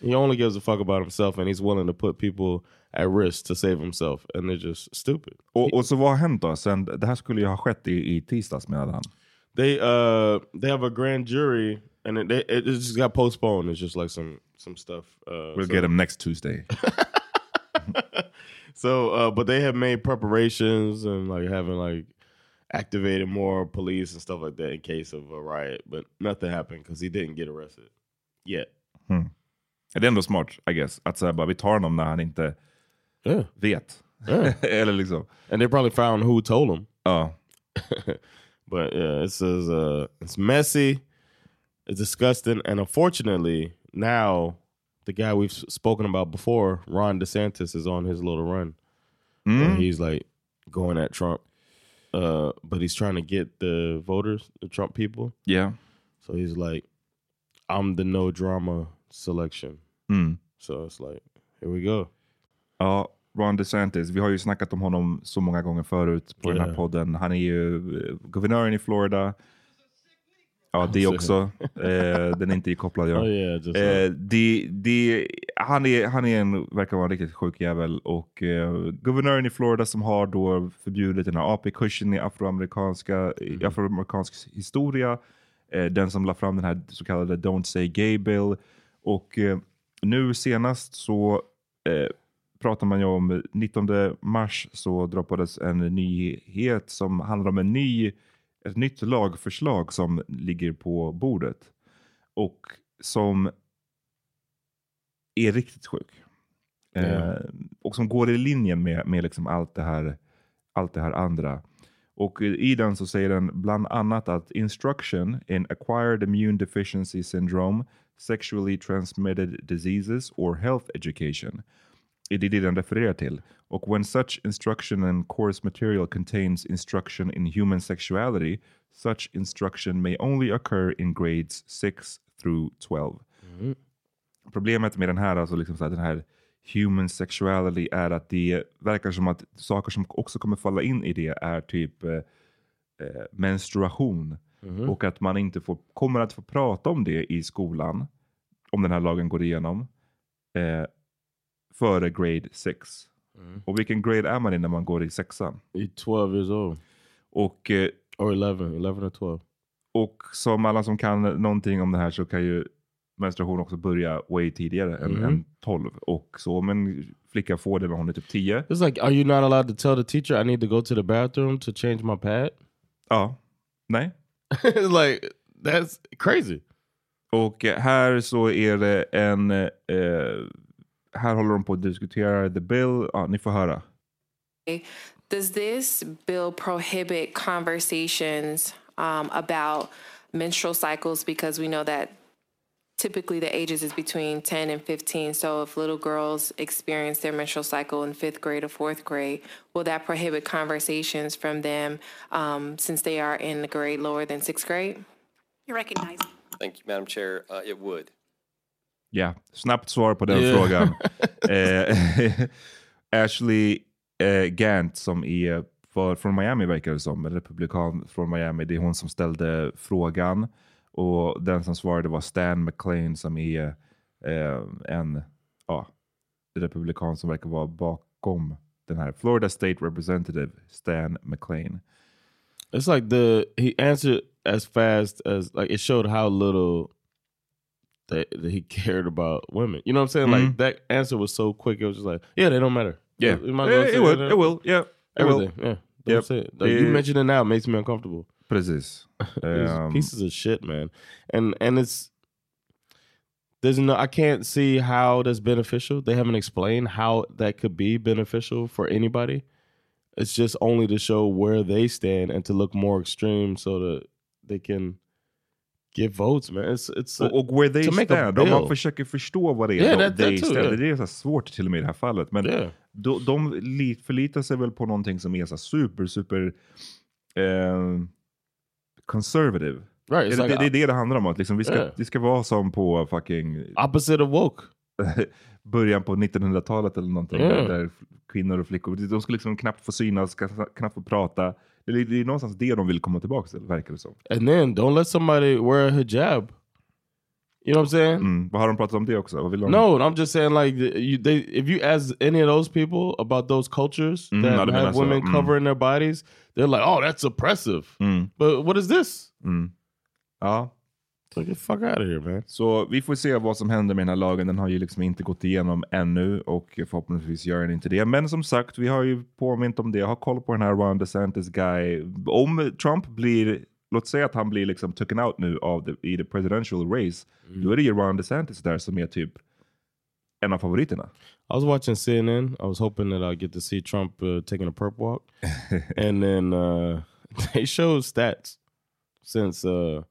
He 0.00 0.14
only 0.16 0.36
gives 0.36 0.56
a 0.56 0.60
fuck 0.60 0.80
about 0.80 1.00
himself, 1.02 1.38
and 1.38 1.48
he's 1.48 1.62
willing 1.62 1.86
to 1.86 1.94
put 1.94 2.18
people 2.18 2.68
at 2.92 3.08
risk 3.08 3.46
to 3.46 3.54
save 3.54 3.76
himself, 3.80 4.26
and 4.34 4.50
they're 4.50 4.66
just 4.68 4.96
stupid. 4.96 5.32
Och, 5.54 5.72
och 5.74 5.86
så 5.86 5.96
vad 5.96 6.10
har 6.10 6.16
hänt 6.16 6.42
då? 6.42 6.56
Sen, 6.56 6.84
det 6.84 7.06
här 7.06 7.14
skulle 7.14 7.40
ju 7.40 7.46
ha 7.46 7.56
skett 7.56 7.88
i, 7.88 8.16
i 8.16 8.20
tisdags 8.22 8.68
menade 8.68 8.92
han. 8.92 9.02
They 9.56 9.74
uh 9.78 10.40
they 10.60 10.70
have 10.70 10.86
a 10.86 10.90
grand 10.96 11.28
jury, 11.28 11.78
and 12.04 12.18
it, 12.18 12.28
they, 12.28 12.44
it 12.56 12.64
just 12.64 12.96
got 12.96 13.14
postponed. 13.14 13.68
It's 13.70 13.80
just 13.80 13.96
like 13.96 14.10
some 14.10 14.40
some 14.56 14.76
stuff. 14.76 15.04
Uh, 15.26 15.52
We'll 15.56 15.66
so- 15.66 15.72
get 15.72 15.80
them 15.82 15.96
next 15.96 16.20
Tuesday. 16.20 16.64
So, 18.76 19.10
uh, 19.10 19.30
but 19.30 19.46
they 19.46 19.60
have 19.60 19.76
made 19.76 20.02
preparations 20.02 21.04
and 21.04 21.28
like 21.28 21.48
having 21.48 21.74
like 21.76 22.06
activated 22.72 23.28
more 23.28 23.64
police 23.66 24.12
and 24.12 24.20
stuff 24.20 24.42
like 24.42 24.56
that 24.56 24.72
in 24.72 24.80
case 24.80 25.12
of 25.12 25.30
a 25.30 25.40
riot. 25.40 25.82
But 25.86 26.04
nothing 26.20 26.50
happened 26.50 26.82
because 26.82 27.00
he 27.00 27.08
didn't 27.08 27.36
get 27.36 27.48
arrested 27.48 27.88
yet. 28.44 28.66
Det 29.08 30.00
är 30.00 30.08
ändå 30.08 30.22
smart, 30.22 30.58
I 30.66 30.72
guess. 30.72 31.00
Att 31.04 31.18
säga 31.18 31.32
bara, 31.32 31.46
vi 31.46 31.54
tar 31.54 31.72
honom 31.72 31.96
när 31.96 32.04
han 32.04 32.20
inte 32.20 32.54
Yeah, 33.24 33.44
vet. 33.54 34.02
Yeah. 34.28 34.54
Eller 34.62 34.92
liksom. 34.92 35.26
and 35.50 35.60
they 35.60 35.68
probably 35.68 35.90
found 35.90 36.24
who 36.24 36.40
told 36.42 36.70
him. 36.70 36.86
Ja. 37.04 37.34
But 38.66 38.92
yeah, 38.92 39.24
it 39.24 39.32
says 39.32 39.68
uh, 39.68 40.06
it's 40.20 40.36
messy, 40.38 40.98
it's 41.86 41.98
disgusting, 42.00 42.60
and 42.64 42.80
unfortunately 42.80 43.72
now 43.92 44.54
the 45.04 45.12
guy 45.12 45.34
we've 45.34 45.52
spoken 45.52 46.06
about 46.06 46.30
before, 46.30 46.80
Ron 46.86 47.20
DeSantis, 47.20 47.74
is 47.76 47.86
on 47.86 48.04
his 48.04 48.22
little 48.22 48.44
run. 48.44 48.74
And 49.46 49.78
he's 49.78 50.00
like 50.00 50.24
going 50.70 50.96
at 50.96 51.12
Trump, 51.12 51.40
uh, 52.14 52.52
but 52.62 52.80
he's 52.80 52.94
trying 52.94 53.14
to 53.16 53.20
get 53.20 53.60
the 53.60 54.02
voters, 54.06 54.50
the 54.62 54.68
Trump 54.68 54.94
people. 54.94 55.32
Yeah. 55.44 55.72
So 56.26 56.32
he's 56.32 56.56
like, 56.56 56.84
I'm 57.68 57.96
the 57.96 58.04
no 58.04 58.30
drama 58.30 58.86
selection. 59.10 59.78
Mm. 60.10 60.38
So 60.58 60.84
it's 60.86 60.98
like, 60.98 61.22
here 61.60 61.70
we 61.70 61.82
go. 61.82 62.08
Ja, 62.80 63.08
Ron 63.34 63.56
DeSantis. 63.58 64.10
Vi 64.10 64.20
har 64.20 64.28
ju 64.28 64.38
snackat 64.38 64.72
om 64.72 64.80
honom 64.80 65.20
så 65.22 65.40
många 65.40 65.62
gånger 65.62 65.82
förut 65.82 66.36
på 66.42 66.50
den 66.50 66.60
här 66.60 66.66
Yeah. 66.66 66.76
podden. 66.76 67.14
Han 67.14 67.32
är 67.32 67.36
ju 67.36 67.76
eh, 67.76 68.16
guvernören 68.22 68.74
i 68.74 68.78
Florida. 68.78 69.34
Ja, 70.74 70.88
det 70.92 71.06
också. 71.06 71.50
Eh, 71.60 72.36
den 72.38 72.50
är 72.50 72.54
inte 72.54 72.70
ikopplad. 72.70 73.10
Ja. 73.10 73.18
Oh, 73.24 73.28
yeah, 73.28 74.04
Eh, 74.04 74.10
det, 74.10 74.68
det, 74.70 75.28
han, 75.56 75.86
är, 75.86 76.06
han 76.06 76.26
är 76.26 76.40
en, 76.40 76.64
verkar 76.64 76.96
vara 76.96 77.04
en 77.04 77.10
riktigt 77.10 77.34
sjuk 77.34 77.60
jävel. 77.60 77.98
Och 77.98 78.42
eh, 78.42 78.72
guvernören 79.02 79.46
i 79.46 79.50
Florida 79.50 79.86
som 79.86 80.02
har 80.02 80.26
då 80.26 80.70
förbjudit 80.84 81.24
den 81.24 81.36
här 81.36 81.54
AP-kursen 81.54 82.14
i 82.14 82.18
afroamerikanska, 82.18 83.32
i 83.40 83.64
afroamerikansk 83.64 84.34
historia. 84.54 85.18
Eh, 85.72 85.84
den 85.84 86.10
som 86.10 86.24
la 86.24 86.34
fram 86.34 86.56
den 86.56 86.64
här 86.64 86.80
så 86.88 87.04
kallade 87.04 87.36
Don't 87.36 87.62
Say 87.62 87.88
Gay 87.88 88.18
Bill. 88.18 88.56
Och 89.04 89.38
eh, 89.38 89.58
nu 90.02 90.34
senast 90.34 90.94
så 90.94 91.42
eh, 91.88 92.08
pratar 92.62 92.86
man 92.86 92.98
ju 92.98 93.04
om 93.04 93.42
19 93.52 94.16
mars 94.20 94.68
så 94.72 95.06
droppades 95.06 95.58
en 95.58 95.78
nyhet 95.78 96.90
som 96.90 97.20
handlar 97.20 97.48
om 97.48 97.58
en 97.58 97.72
ny, 97.72 98.12
ett 98.68 98.76
nytt 98.76 99.02
lagförslag 99.02 99.92
som 99.92 100.22
ligger 100.28 100.72
på 100.72 101.12
bordet. 101.12 101.70
Och 102.34 102.60
som 103.00 103.50
är 105.34 105.52
riktigt 105.52 105.86
sjuk. 105.86 106.22
Eh, 106.94 107.34
och 107.80 107.96
som 107.96 108.08
går 108.08 108.30
i 108.30 108.38
linjen 108.38 108.82
med, 108.82 109.06
med 109.06 109.22
liksom 109.22 109.46
allt, 109.46 109.74
det 109.74 109.82
här, 109.82 110.18
allt 110.72 110.92
det 110.92 111.00
här 111.00 111.12
andra. 111.12 111.62
Och 112.16 112.42
i 112.42 112.74
den 112.74 112.96
så 112.96 113.06
säger 113.06 113.28
den 113.28 113.60
bland 113.62 113.86
annat 113.86 114.28
att 114.28 114.50
instruction 114.50 115.40
in 115.46 115.66
acquired 115.70 116.22
immune 116.22 116.58
deficiency 116.58 117.22
syndrome, 117.22 117.84
sexually 118.18 118.78
transmitted 118.78 119.60
diseases 119.62 120.32
or 120.36 120.54
health 120.54 120.86
education 120.94 121.62
Det 122.28 122.34
är 122.46 122.50
det 122.50 122.60
den 122.60 122.76
refererar 122.76 123.12
till. 123.12 123.42
Och 123.68 123.94
when 123.94 124.04
such 124.04 124.40
instruction 124.44 125.04
and 125.04 125.28
course 125.28 125.60
material 125.64 126.06
contains 126.06 126.66
instruction 126.66 127.30
in 127.30 127.46
human 127.46 127.80
sexuality, 127.80 128.60
such 128.92 129.30
instruction 129.32 130.02
may 130.02 130.16
only 130.18 130.52
occur 130.52 130.94
in 130.98 131.14
grades 131.14 131.64
6 131.66 132.16
through 132.42 132.72
12. 132.78 133.18
Problemet 134.52 134.96
med 134.96 135.08
den 135.08 135.18
här, 135.18 135.36
alltså 135.36 135.56
liksom 135.56 135.76
så 135.76 135.84
här, 135.84 135.90
den 135.90 136.00
här 136.00 136.24
human 136.74 137.08
sexuality 137.08 137.88
är 137.92 138.10
att 138.10 138.28
det 138.28 138.64
verkar 138.78 139.10
som 139.10 139.28
att 139.28 139.44
saker 139.56 139.90
som 139.90 140.04
också 140.08 140.38
kommer 140.38 140.56
falla 140.56 140.82
in 140.82 141.04
i 141.04 141.12
det 141.12 141.34
är 141.42 141.60
typ 141.60 142.04
eh, 142.04 142.10
eh, 143.00 143.24
menstruation. 143.32 144.36
Och 144.88 145.04
att 145.04 145.20
man 145.20 145.36
inte 145.36 145.60
får, 145.60 145.78
kommer 145.94 146.20
att 146.20 146.32
få 146.32 146.42
prata 146.42 146.90
om 146.90 147.04
det 147.04 147.32
i 147.32 147.42
skolan, 147.42 148.06
om 148.70 148.82
den 148.82 148.90
här 148.92 149.00
lagen 149.00 149.28
går 149.28 149.42
igenom, 149.42 149.88
eh, 150.54 150.84
före 151.78 152.10
grade 152.10 152.48
6. 152.52 152.88
Och 153.64 153.78
vilken 153.78 154.02
grade 154.02 154.28
är 154.28 154.40
man 154.40 154.54
i 154.54 154.58
när 154.58 154.68
man 154.68 154.84
går 154.84 155.04
i 155.04 155.10
sexan? 155.10 155.60
You're 155.72 155.90
12 155.94 156.34
years 156.34 156.50
old. 156.50 156.78
Och, 157.30 157.70
eh, 157.70 157.88
Or 158.18 158.32
11. 158.32 158.66
11 158.66 159.06
or 159.06 159.10
12. 159.10 159.40
och 159.94 160.22
som 160.32 160.64
alla 160.64 160.82
som 160.82 160.98
kan 160.98 161.22
någonting 161.22 161.82
om 161.82 161.92
det 161.92 161.98
här 161.98 162.10
så 162.10 162.24
kan 162.24 162.42
ju 162.44 162.64
menstruation 163.16 163.60
också 163.60 163.76
börja 163.76 164.22
way 164.28 164.50
tidigare 164.50 164.96
än, 164.98 165.12
Mhm. 165.12 165.24
än 165.24 165.44
12. 165.60 165.90
Och 166.00 166.36
så 166.40 166.56
om 166.58 166.68
en 166.68 167.14
flicka 167.32 167.56
får 167.56 167.78
det 167.80 167.88
när 167.88 167.94
hon 167.94 168.08
är 168.08 168.12
typ 168.12 168.28
10, 168.28 168.60
It's 168.68 168.86
like, 168.86 169.02
are 169.02 169.12
you 169.12 169.24
not 169.24 169.34
allowed 169.36 169.68
to 169.68 169.74
tell 169.74 170.04
the 170.04 170.10
teacher 170.20 170.40
I 170.40 170.44
need 170.44 170.60
to 170.60 170.66
go 170.66 170.82
to 170.82 170.94
the 170.94 171.02
bathroom 171.02 171.58
to 171.58 171.72
change 171.74 172.02
my 172.04 172.16
pad? 172.16 172.50
ja, 173.10 173.36
nej. 173.88 174.10
Like, 174.74 175.28
that's 175.64 175.98
crazy. 176.18 176.60
Och 177.32 177.64
eh, 177.64 177.78
här 177.80 178.20
så 178.20 178.50
är 178.50 178.76
det 178.76 179.02
en, 179.02 179.50
eh, 179.50 179.68
här 181.14 181.34
håller 181.34 181.50
de 181.50 181.64
på 181.64 181.72
att 181.72 181.82
diskutera 181.82 182.50
the 182.50 182.60
bill, 182.60 183.08
ja 183.12 183.26
ni 183.26 183.38
får 183.38 183.50
höra. 183.50 183.82
Does 185.28 185.52
this 185.52 186.02
bill 186.26 186.52
prohibit 186.52 187.34
conversations 187.34 188.74
um, 188.96 189.30
about 189.32 189.88
menstrual 190.32 190.74
cycles? 190.74 191.24
Because 191.24 191.58
we 191.58 191.68
know 191.68 191.84
that 191.84 192.10
typically 192.98 193.40
the 193.40 193.54
ages 193.54 193.82
is 193.82 193.92
between 193.92 194.40
10 194.40 194.70
and 194.70 194.82
15. 194.82 195.34
So 195.34 195.62
if 195.62 195.76
little 195.76 195.96
girls 195.98 196.52
experience 196.58 197.20
their 197.20 197.32
menstrual 197.32 197.64
cycle 197.64 198.04
in 198.04 198.14
fifth 198.14 198.40
grade 198.40 198.64
or 198.64 198.68
fourth 198.68 199.04
grade, 199.04 199.42
will 199.74 199.84
that 199.84 200.06
prohibit 200.06 200.44
conversations 200.44 201.34
from 201.34 201.62
them 201.62 201.98
um, 202.30 202.78
since 202.78 203.02
they 203.02 203.20
are 203.20 203.36
in 203.36 203.62
the 203.62 203.68
grade 203.68 204.00
lower 204.00 204.24
than 204.24 204.40
sixth 204.40 204.66
grade? 204.66 205.04
You 205.66 205.74
recognize. 205.74 206.18
Thank 206.60 206.78
you, 206.78 206.84
Madam 206.86 207.06
Chair. 207.06 207.44
Uh, 207.50 207.60
it 207.64 207.78
would. 207.78 208.10
Ja, 209.16 209.34
snabbt 209.52 209.88
svar 209.88 210.14
på 210.14 210.24
den 210.24 210.38
Yeah. 210.42 210.58
frågan. 210.58 210.88
eh, 211.50 212.48
Ashley 213.24 213.78
eh, 214.18 214.44
Gant 214.44 214.96
som 214.96 215.24
är 215.24 215.64
för, 215.92 216.14
från 216.14 216.34
Miami 216.34 216.66
verkar 216.66 216.92
det 216.92 217.00
som, 217.00 217.26
en 217.26 217.32
republikan 217.32 218.08
från 218.08 218.30
Miami. 218.30 218.64
Det 218.64 218.74
är 218.74 218.78
hon 218.78 218.94
som 218.94 219.08
ställde 219.08 219.72
frågan. 219.76 220.46
Och 220.92 221.42
den 221.42 221.64
som 221.64 221.76
svarade 221.76 222.08
var 222.08 222.20
Stan 222.20 222.64
McClain 222.64 223.16
som 223.16 223.38
är 223.38 223.66
eh, 224.24 224.62
en 224.88 225.22
ja, 225.66 225.88
republikan 226.54 227.16
som 227.16 227.30
verkar 227.30 227.50
vara 227.50 227.66
bakom 227.66 228.56
den 228.88 228.96
här. 228.96 229.12
Florida 229.12 229.48
State 229.48 229.84
Representative 229.84 230.50
Stan 230.68 231.18
McClain. 231.22 231.80
It's 232.72 232.94
like 232.94 233.08
the 233.10 233.44
he 233.62 233.90
answered 233.90 234.20
as 234.44 234.66
fast 234.66 235.26
as 235.26 235.54
like 235.54 235.74
it 235.74 235.80
showed 235.80 236.06
how 236.06 236.28
little 236.28 236.94
that, 238.08 238.28
that 238.30 238.50
he 238.52 238.60
cared 238.78 239.06
about 239.06 239.52
women. 239.52 239.82
You 239.84 239.92
know 239.92 240.00
what 240.00 240.04
I'm 240.04 240.08
saying? 240.08 240.30
Like 240.30 240.42
Mhm. 240.42 240.56
that 240.58 240.80
answer 240.90 241.16
was 241.16 241.34
so 241.34 241.52
quick. 241.52 241.80
It 241.80 241.86
was 241.86 241.96
just 241.96 242.06
like, 242.06 242.20
yeah, 242.36 242.48
they 242.48 242.58
don't 242.58 242.72
matter. 242.74 242.98
Yeah, 243.18 243.36
You 243.38 243.52
might 243.52 243.70
as 243.70 243.94
well 244.00 244.10
it, 244.10 244.18
will, 244.18 244.30
it 244.32 244.38
will, 244.38 244.62
yeah. 244.64 244.82
It 245.16 245.24
will. 245.24 245.42
Everything. 245.42 245.64
Yeah. 245.64 245.76
Yep. 246.06 246.30
It. 246.32 246.60
Like, 246.60 246.70
you 246.70 246.78
Eh, 246.86 246.90
mention 246.90 247.16
it 247.16 247.24
now 247.24 247.44
makes 247.44 247.66
me 247.66 247.78
uncomfortable. 247.78 248.26
Precis. 248.48 249.06
Um, 249.42 249.92
pieces 249.92 250.20
of 250.20 250.32
shit, 250.32 250.62
man. 250.64 250.90
And 251.30 251.54
and 251.60 251.78
it's 251.78 252.10
there's 253.62 253.78
no 253.78 253.94
I 253.94 254.06
can't 254.06 254.44
see 254.44 254.78
how 254.78 255.22
that's 255.22 255.40
beneficial. 255.40 256.02
They 256.02 256.14
haven't 256.14 256.34
explained 256.34 256.88
how 256.88 257.24
that 257.36 257.56
could 257.56 257.76
be 257.76 257.96
beneficial 257.96 258.68
for 258.68 258.86
anybody. 258.88 259.44
It's 260.16 260.34
just 260.34 260.56
only 260.60 260.86
to 260.88 260.98
show 260.98 261.26
where 261.26 261.62
they 261.62 261.88
stand 261.88 262.30
and 262.30 262.44
to 262.44 262.52
look 262.52 262.74
more 262.74 263.00
extreme 263.00 263.56
so 263.56 263.78
that 263.78 264.02
they 264.44 264.58
can 264.58 264.98
get 265.96 266.16
votes, 266.18 266.50
man. 266.50 266.64
It's 266.64 266.90
it's 266.96 267.20
Och, 267.22 267.38
och 267.38 267.60
where 267.60 267.68
they 267.72 267.88
a 267.88 267.92
stand, 268.04 268.38
om 268.38 268.50
man 268.50 268.68
försöker 268.68 269.04
förstå 269.04 269.52
vad 269.52 269.68
det 269.68 269.74
är 269.74 269.82
Yeah, 269.82 269.98
de, 269.98 270.04
that- 270.04 270.16
they 270.16 270.38
that 270.38 270.46
stand. 270.48 270.64
yeah. 270.66 270.78
Det 270.78 270.88
är 270.90 270.96
så 270.96 271.06
svårt 271.06 271.52
till 271.52 271.64
och 271.64 271.70
med 271.70 271.78
i 271.78 271.80
det 271.80 271.86
här 271.86 271.92
fallet. 271.94 272.32
Men 272.32 272.46
Yeah. 272.46 272.68
de, 272.92 273.24
de 273.24 273.54
li- 273.60 273.94
förlitar 274.06 274.42
sig 274.42 274.56
väl 274.56 274.70
på 274.70 274.86
någonting 274.86 275.20
som 275.20 275.34
är 275.34 275.46
så 275.46 275.56
super, 275.56 276.06
super 276.06 276.52
eh, 277.36 277.98
conservative. 279.06 279.82
Right, 280.10 280.30
det, 280.36 280.42
like 280.42 280.48
det, 280.48 280.56
det 280.60 280.66
är 280.66 280.70
det 280.70 280.86
det 280.86 280.92
handlar 280.92 281.16
om. 281.16 281.26
Att 281.26 281.38
liksom 281.38 281.56
vi, 281.56 281.64
ska, 281.64 281.74
Yeah. 281.74 281.90
det 281.96 282.04
ska 282.04 282.18
vara 282.18 282.44
som 282.44 282.72
på 282.72 283.06
fucking 283.10 283.64
opposite 283.76 284.22
of 284.22 284.30
woke. 284.30 284.62
början 285.62 286.02
på 286.02 286.16
1900-talet 286.16 286.96
eller 286.96 287.08
någonting. 287.08 287.38
Där, 287.38 287.68
där 287.68 287.90
kvinnor 288.32 288.58
och 288.58 288.66
flickor, 288.66 288.96
de 288.96 289.20
ska 289.20 289.32
liksom 289.32 289.56
knappt 289.56 289.84
få 289.84 289.92
synas, 289.92 290.36
knappt 290.76 290.94
få 290.94 291.02
prata. 291.02 291.54
Det 291.86 291.92
är, 291.92 292.04
det 292.04 292.20
är 292.20 292.24
någonstans 292.24 292.56
det 292.56 292.74
de 292.74 292.86
vill 292.86 293.00
komma 293.00 293.20
tillbaka 293.20 293.48
till, 293.48 293.60
verkar 293.60 293.92
det 293.92 293.98
som. 293.98 294.14
And 294.30 294.48
then 294.48 294.74
don't 294.76 294.94
let 294.94 295.08
somebody 295.08 295.56
wear 295.56 295.88
a 295.88 295.90
hijab. 295.90 296.52
You 297.66 297.72
know 297.74 297.82
what 297.82 297.88
I'm 297.88 297.90
saying? 297.90 298.14
Mm. 298.20 298.48
Vad 298.52 298.60
har 298.60 298.68
de 298.68 298.76
pratat 298.76 298.94
om 298.94 299.04
det 299.06 299.16
också? 299.16 299.42
Vad 299.42 299.50
vill 299.50 299.60
de? 299.60 299.70
No, 299.70 299.98
I'm 299.98 300.16
just 300.18 300.32
saying 300.32 300.54
like 300.54 300.76
you, 300.98 301.22
they 301.22 301.36
if 301.36 301.68
you 301.68 301.82
ask 301.94 302.22
any 302.22 302.42
of 302.42 302.48
those 302.48 302.70
people 302.70 303.14
about 303.18 303.48
those 303.48 303.70
cultures 303.72 304.32
Mm, 304.32 304.42
that 304.42 304.58
have 304.58 304.84
jag 304.84 304.94
så. 304.94 305.00
women 305.00 305.22
Mm. 305.22 305.32
covering 305.32 305.64
their 305.64 305.74
bodies, 305.74 306.24
they're 306.56 306.66
like, 306.66 306.82
oh, 306.86 307.00
that's 307.02 307.24
oppressive. 307.24 307.82
Mm. 308.00 308.30
But 308.38 308.64
what 308.66 308.76
is 308.76 308.88
this? 308.88 309.32
Mm. 309.44 309.70
Ja, 310.40 310.70
get 311.40 311.58
the 311.58 311.64
fuck 311.64 311.82
out 311.82 311.98
of 311.98 312.06
here, 312.06 312.20
man. 312.20 312.42
Så 312.46 312.86
vi 312.86 313.02
får 313.02 313.14
se 313.14 313.36
vad 313.36 313.56
som 313.56 313.70
händer 313.70 313.94
med 313.94 314.02
den 314.02 314.08
här 314.08 314.16
lagen. 314.16 314.46
Den 314.46 314.58
har 314.58 314.68
ju 314.68 314.78
liksom 314.78 315.02
inte 315.02 315.22
gått 315.22 315.44
igenom 315.44 315.84
ännu 315.90 316.40
och 316.40 316.68
förhoppningsvis 316.74 317.46
gör 317.46 317.60
den 317.60 317.70
inte 317.70 317.88
det. 317.88 318.04
Men 318.04 318.28
som 318.28 318.44
sagt, 318.44 318.78
vi 318.78 318.88
har 318.88 319.02
ju 319.02 319.22
påmint 319.38 319.78
om 319.78 319.92
det. 319.92 319.98
Jag 319.98 320.06
har 320.06 320.16
koll 320.16 320.40
på 320.40 320.52
den 320.52 320.62
här 320.62 320.74
Ron 320.74 320.98
DeSantis 320.98 321.48
guy. 321.48 322.02
Om 322.26 322.72
Trump 322.82 323.06
blir, 323.06 323.64
låt 323.90 324.08
säga 324.08 324.24
att 324.24 324.34
han 324.34 324.50
blir 324.50 324.66
liksom 324.66 324.92
taken 324.92 325.20
out 325.20 325.38
nu 325.38 325.58
av 325.58 325.84
the, 325.84 326.08
i 326.08 326.16
the 326.16 326.24
presidential 326.24 326.90
race, 326.90 327.26
då 327.54 327.70
är 327.70 327.76
det 327.76 327.82
ju 327.82 327.92
Ron 327.92 328.16
DeSantis 328.16 328.62
där 328.62 328.78
som 328.78 328.98
är 328.98 329.06
typ 329.06 329.32
en 330.40 330.52
av 330.52 330.58
favoriterna. 330.58 331.08
I 331.50 331.54
was 331.54 331.64
watching 331.64 331.96
CNN. 331.96 332.56
I 332.60 332.66
was 332.66 332.78
hoping 332.78 333.10
that 333.10 333.22
I'd 333.22 333.40
get 333.40 333.52
to 333.52 333.60
see 333.60 333.82
Trump 333.82 334.22
uh, 334.22 334.40
taking 334.40 334.68
a 334.68 334.72
perp 334.72 334.98
walk, 334.98 335.22
and 335.96 336.22
then 336.22 336.52
uh, 336.52 337.02
they 337.52 337.66
showed 337.66 338.04
stats 338.04 338.56
since 339.22 339.64
uh, 339.64 340.02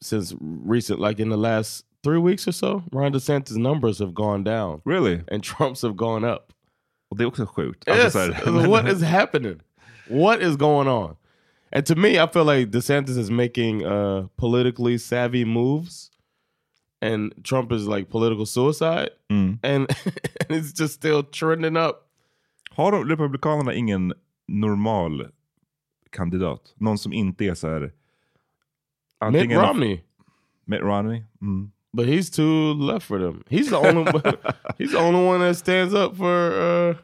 since 0.00 0.34
recent, 0.66 1.00
like 1.00 1.22
in 1.22 1.30
the 1.30 1.36
last 1.36 1.84
three 2.02 2.18
weeks 2.18 2.48
or 2.48 2.52
so. 2.52 2.82
Ron 2.92 3.12
DeSantis' 3.12 3.56
numbers 3.56 3.98
have 3.98 4.12
gone 4.14 4.44
down, 4.44 4.80
Really? 4.84 5.22
and 5.28 5.42
Trump's 5.42 5.82
have 5.82 5.96
gone 5.96 6.24
up. 6.24 6.52
Och 7.10 7.16
det 7.16 7.24
är 7.24 7.26
också 7.26 7.46
sjukt. 7.46 7.84
Yes. 7.88 8.16
Alltså 8.16 8.18
så 8.44 8.50
här- 8.50 8.68
what 8.68 8.88
is 8.88 9.02
happening? 9.02 9.60
What 10.08 10.40
is 10.42 10.56
going 10.56 10.88
on? 10.88 11.16
And 11.72 11.86
to 11.86 11.94
me, 11.96 12.08
I 12.24 12.26
feel 12.32 12.44
like 12.46 12.70
DeSantis 12.70 13.18
is 13.18 13.30
making 13.30 13.84
uh, 13.84 14.26
politically 14.36 14.98
savvy 14.98 15.44
moves, 15.44 16.10
and 17.02 17.32
Trump 17.44 17.72
is 17.72 17.86
like 17.86 18.10
political 18.10 18.46
suicide, 18.46 19.10
Mm. 19.30 19.58
and, 19.62 19.86
and 20.40 20.50
it's 20.58 20.72
just 20.72 20.94
still 20.94 21.22
trending 21.22 21.76
up. 21.76 22.08
Har 22.70 23.04
Republikanerna 23.04 23.74
ingen 23.74 24.12
normal 24.46 25.26
kandidat? 26.10 26.74
Någon 26.78 26.98
som 26.98 27.12
inte 27.12 27.44
är 27.44 27.54
så 27.54 27.68
här... 27.68 27.92
Mitt 29.30 29.50
Romney, 29.50 30.02
Mitt 30.66 30.82
Romney? 30.82 31.24
Mm. 31.42 31.70
but 31.94 32.06
he's 32.06 32.30
too 32.30 32.74
left 32.74 33.06
for 33.06 33.18
them. 33.18 33.44
He's 33.48 33.70
the 33.70 33.78
only 33.78 34.04
he's 34.78 34.92
the 34.92 34.98
only 34.98 35.24
one 35.24 35.40
that 35.40 35.56
stands 35.56 35.94
up 35.94 36.16
for 36.16 36.34
uh, 36.60 36.94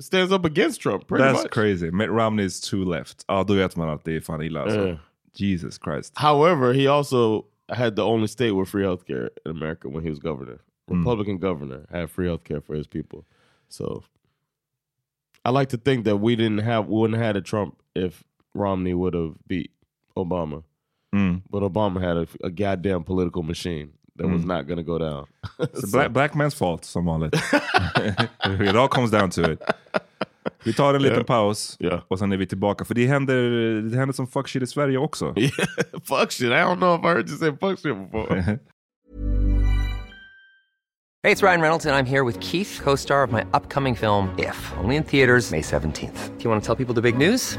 stands 0.00 0.32
up 0.32 0.44
against 0.44 0.80
Trump. 0.80 1.06
Pretty 1.06 1.24
That's 1.24 1.42
much. 1.44 1.52
crazy. 1.52 1.90
Mitt 1.90 2.10
Romney 2.10 2.44
is 2.44 2.60
too 2.60 2.84
left. 2.84 3.24
Ja, 3.28 3.44
då 3.44 3.54
vet 3.54 3.76
man 3.76 3.88
att 3.88 4.04
det 4.04 4.16
är 4.16 4.20
fan 4.20 4.42
illa 4.42 4.62
alltså. 4.62 4.98
Jesus 5.34 5.78
Christ. 5.84 6.12
However, 6.16 6.72
he 6.72 6.86
also 6.88 7.44
had 7.68 7.96
the 7.96 8.02
only 8.02 8.26
state 8.26 8.52
with 8.52 8.68
free 8.68 8.84
healthcare 8.84 9.28
in 9.44 9.50
America 9.50 9.88
when 9.88 10.02
he 10.02 10.10
was 10.10 10.18
governor. 10.18 10.58
Republican 10.88 11.38
governor 11.38 11.86
had 11.90 12.10
free 12.10 12.28
healthcare 12.28 12.62
for 12.64 12.74
his 12.76 12.86
people. 12.86 13.24
So 13.68 14.02
I 15.44 15.50
like 15.50 15.68
to 15.70 15.76
think 15.76 16.04
that 16.04 16.16
we 16.16 16.36
didn't 16.36 16.58
have 16.64 16.86
we 16.88 16.94
wouldn't 17.00 17.18
have 17.18 17.26
had 17.26 17.36
a 17.36 17.40
Trump 17.40 17.76
if 17.94 18.24
Romney 18.54 18.94
would 18.94 19.14
have 19.14 19.34
beat 19.46 19.70
Obama. 20.16 20.62
Mm. 21.16 21.42
But 21.50 21.62
Obama 21.62 22.00
had 22.00 22.16
a, 22.16 22.26
a 22.46 22.50
goddamn 22.50 23.04
political 23.04 23.42
machine 23.42 23.88
that 24.18 24.28
was 24.28 24.44
not 24.44 24.66
going 24.66 24.78
to 24.78 24.82
go 24.92 24.98
down. 24.98 25.26
So 25.80 25.86
black, 25.92 26.12
black 26.12 26.34
man's 26.34 26.54
fault 26.54 26.84
som 26.84 27.04
vanligt. 27.06 27.34
it 28.44 28.76
all 28.76 28.88
comes 28.88 29.10
down 29.10 29.30
to 29.30 29.50
it. 29.52 29.62
Vi 30.64 30.72
tar 30.72 30.94
en 30.94 31.02
liten 31.02 31.16
Yeah. 31.18 31.26
paus 31.26 31.76
Yeah. 31.80 32.00
och 32.08 32.18
sen 32.18 32.32
är 32.32 32.36
vi 32.36 32.46
tillbaka. 32.46 32.84
För 32.84 32.94
det 32.94 33.06
händer, 33.06 33.34
det 33.90 33.96
händer 33.96 34.12
som 34.12 34.26
fuck 34.26 34.48
shit 34.48 34.62
i 34.62 34.66
Sverige 34.66 34.98
också. 34.98 35.34
fuck 36.04 36.32
shit. 36.32 36.50
I 36.50 36.54
don't 36.64 36.76
know 36.76 36.94
if 36.98 37.04
I 37.04 37.08
heard 37.08 37.28
you 37.28 37.38
say 37.38 37.50
fuck 37.50 37.78
shit 37.78 38.10
before. 38.12 38.58
Hey, 41.22 41.32
it's 41.32 41.42
Ryan 41.42 41.60
Reynolds, 41.60 41.86
and 41.86 41.96
I'm 41.96 42.06
here 42.06 42.22
with 42.22 42.38
Keith, 42.38 42.80
co 42.84 42.94
star 42.96 43.24
of 43.24 43.32
my 43.32 43.44
upcoming 43.52 43.96
film, 43.96 44.30
If, 44.38 44.72
only 44.78 44.94
in 44.96 45.02
theaters, 45.02 45.50
May 45.50 45.60
17th. 45.60 46.36
Do 46.38 46.44
you 46.44 46.50
want 46.50 46.62
to 46.62 46.66
tell 46.66 46.76
people 46.76 46.94
the 46.94 47.02
big 47.02 47.18
news? 47.18 47.58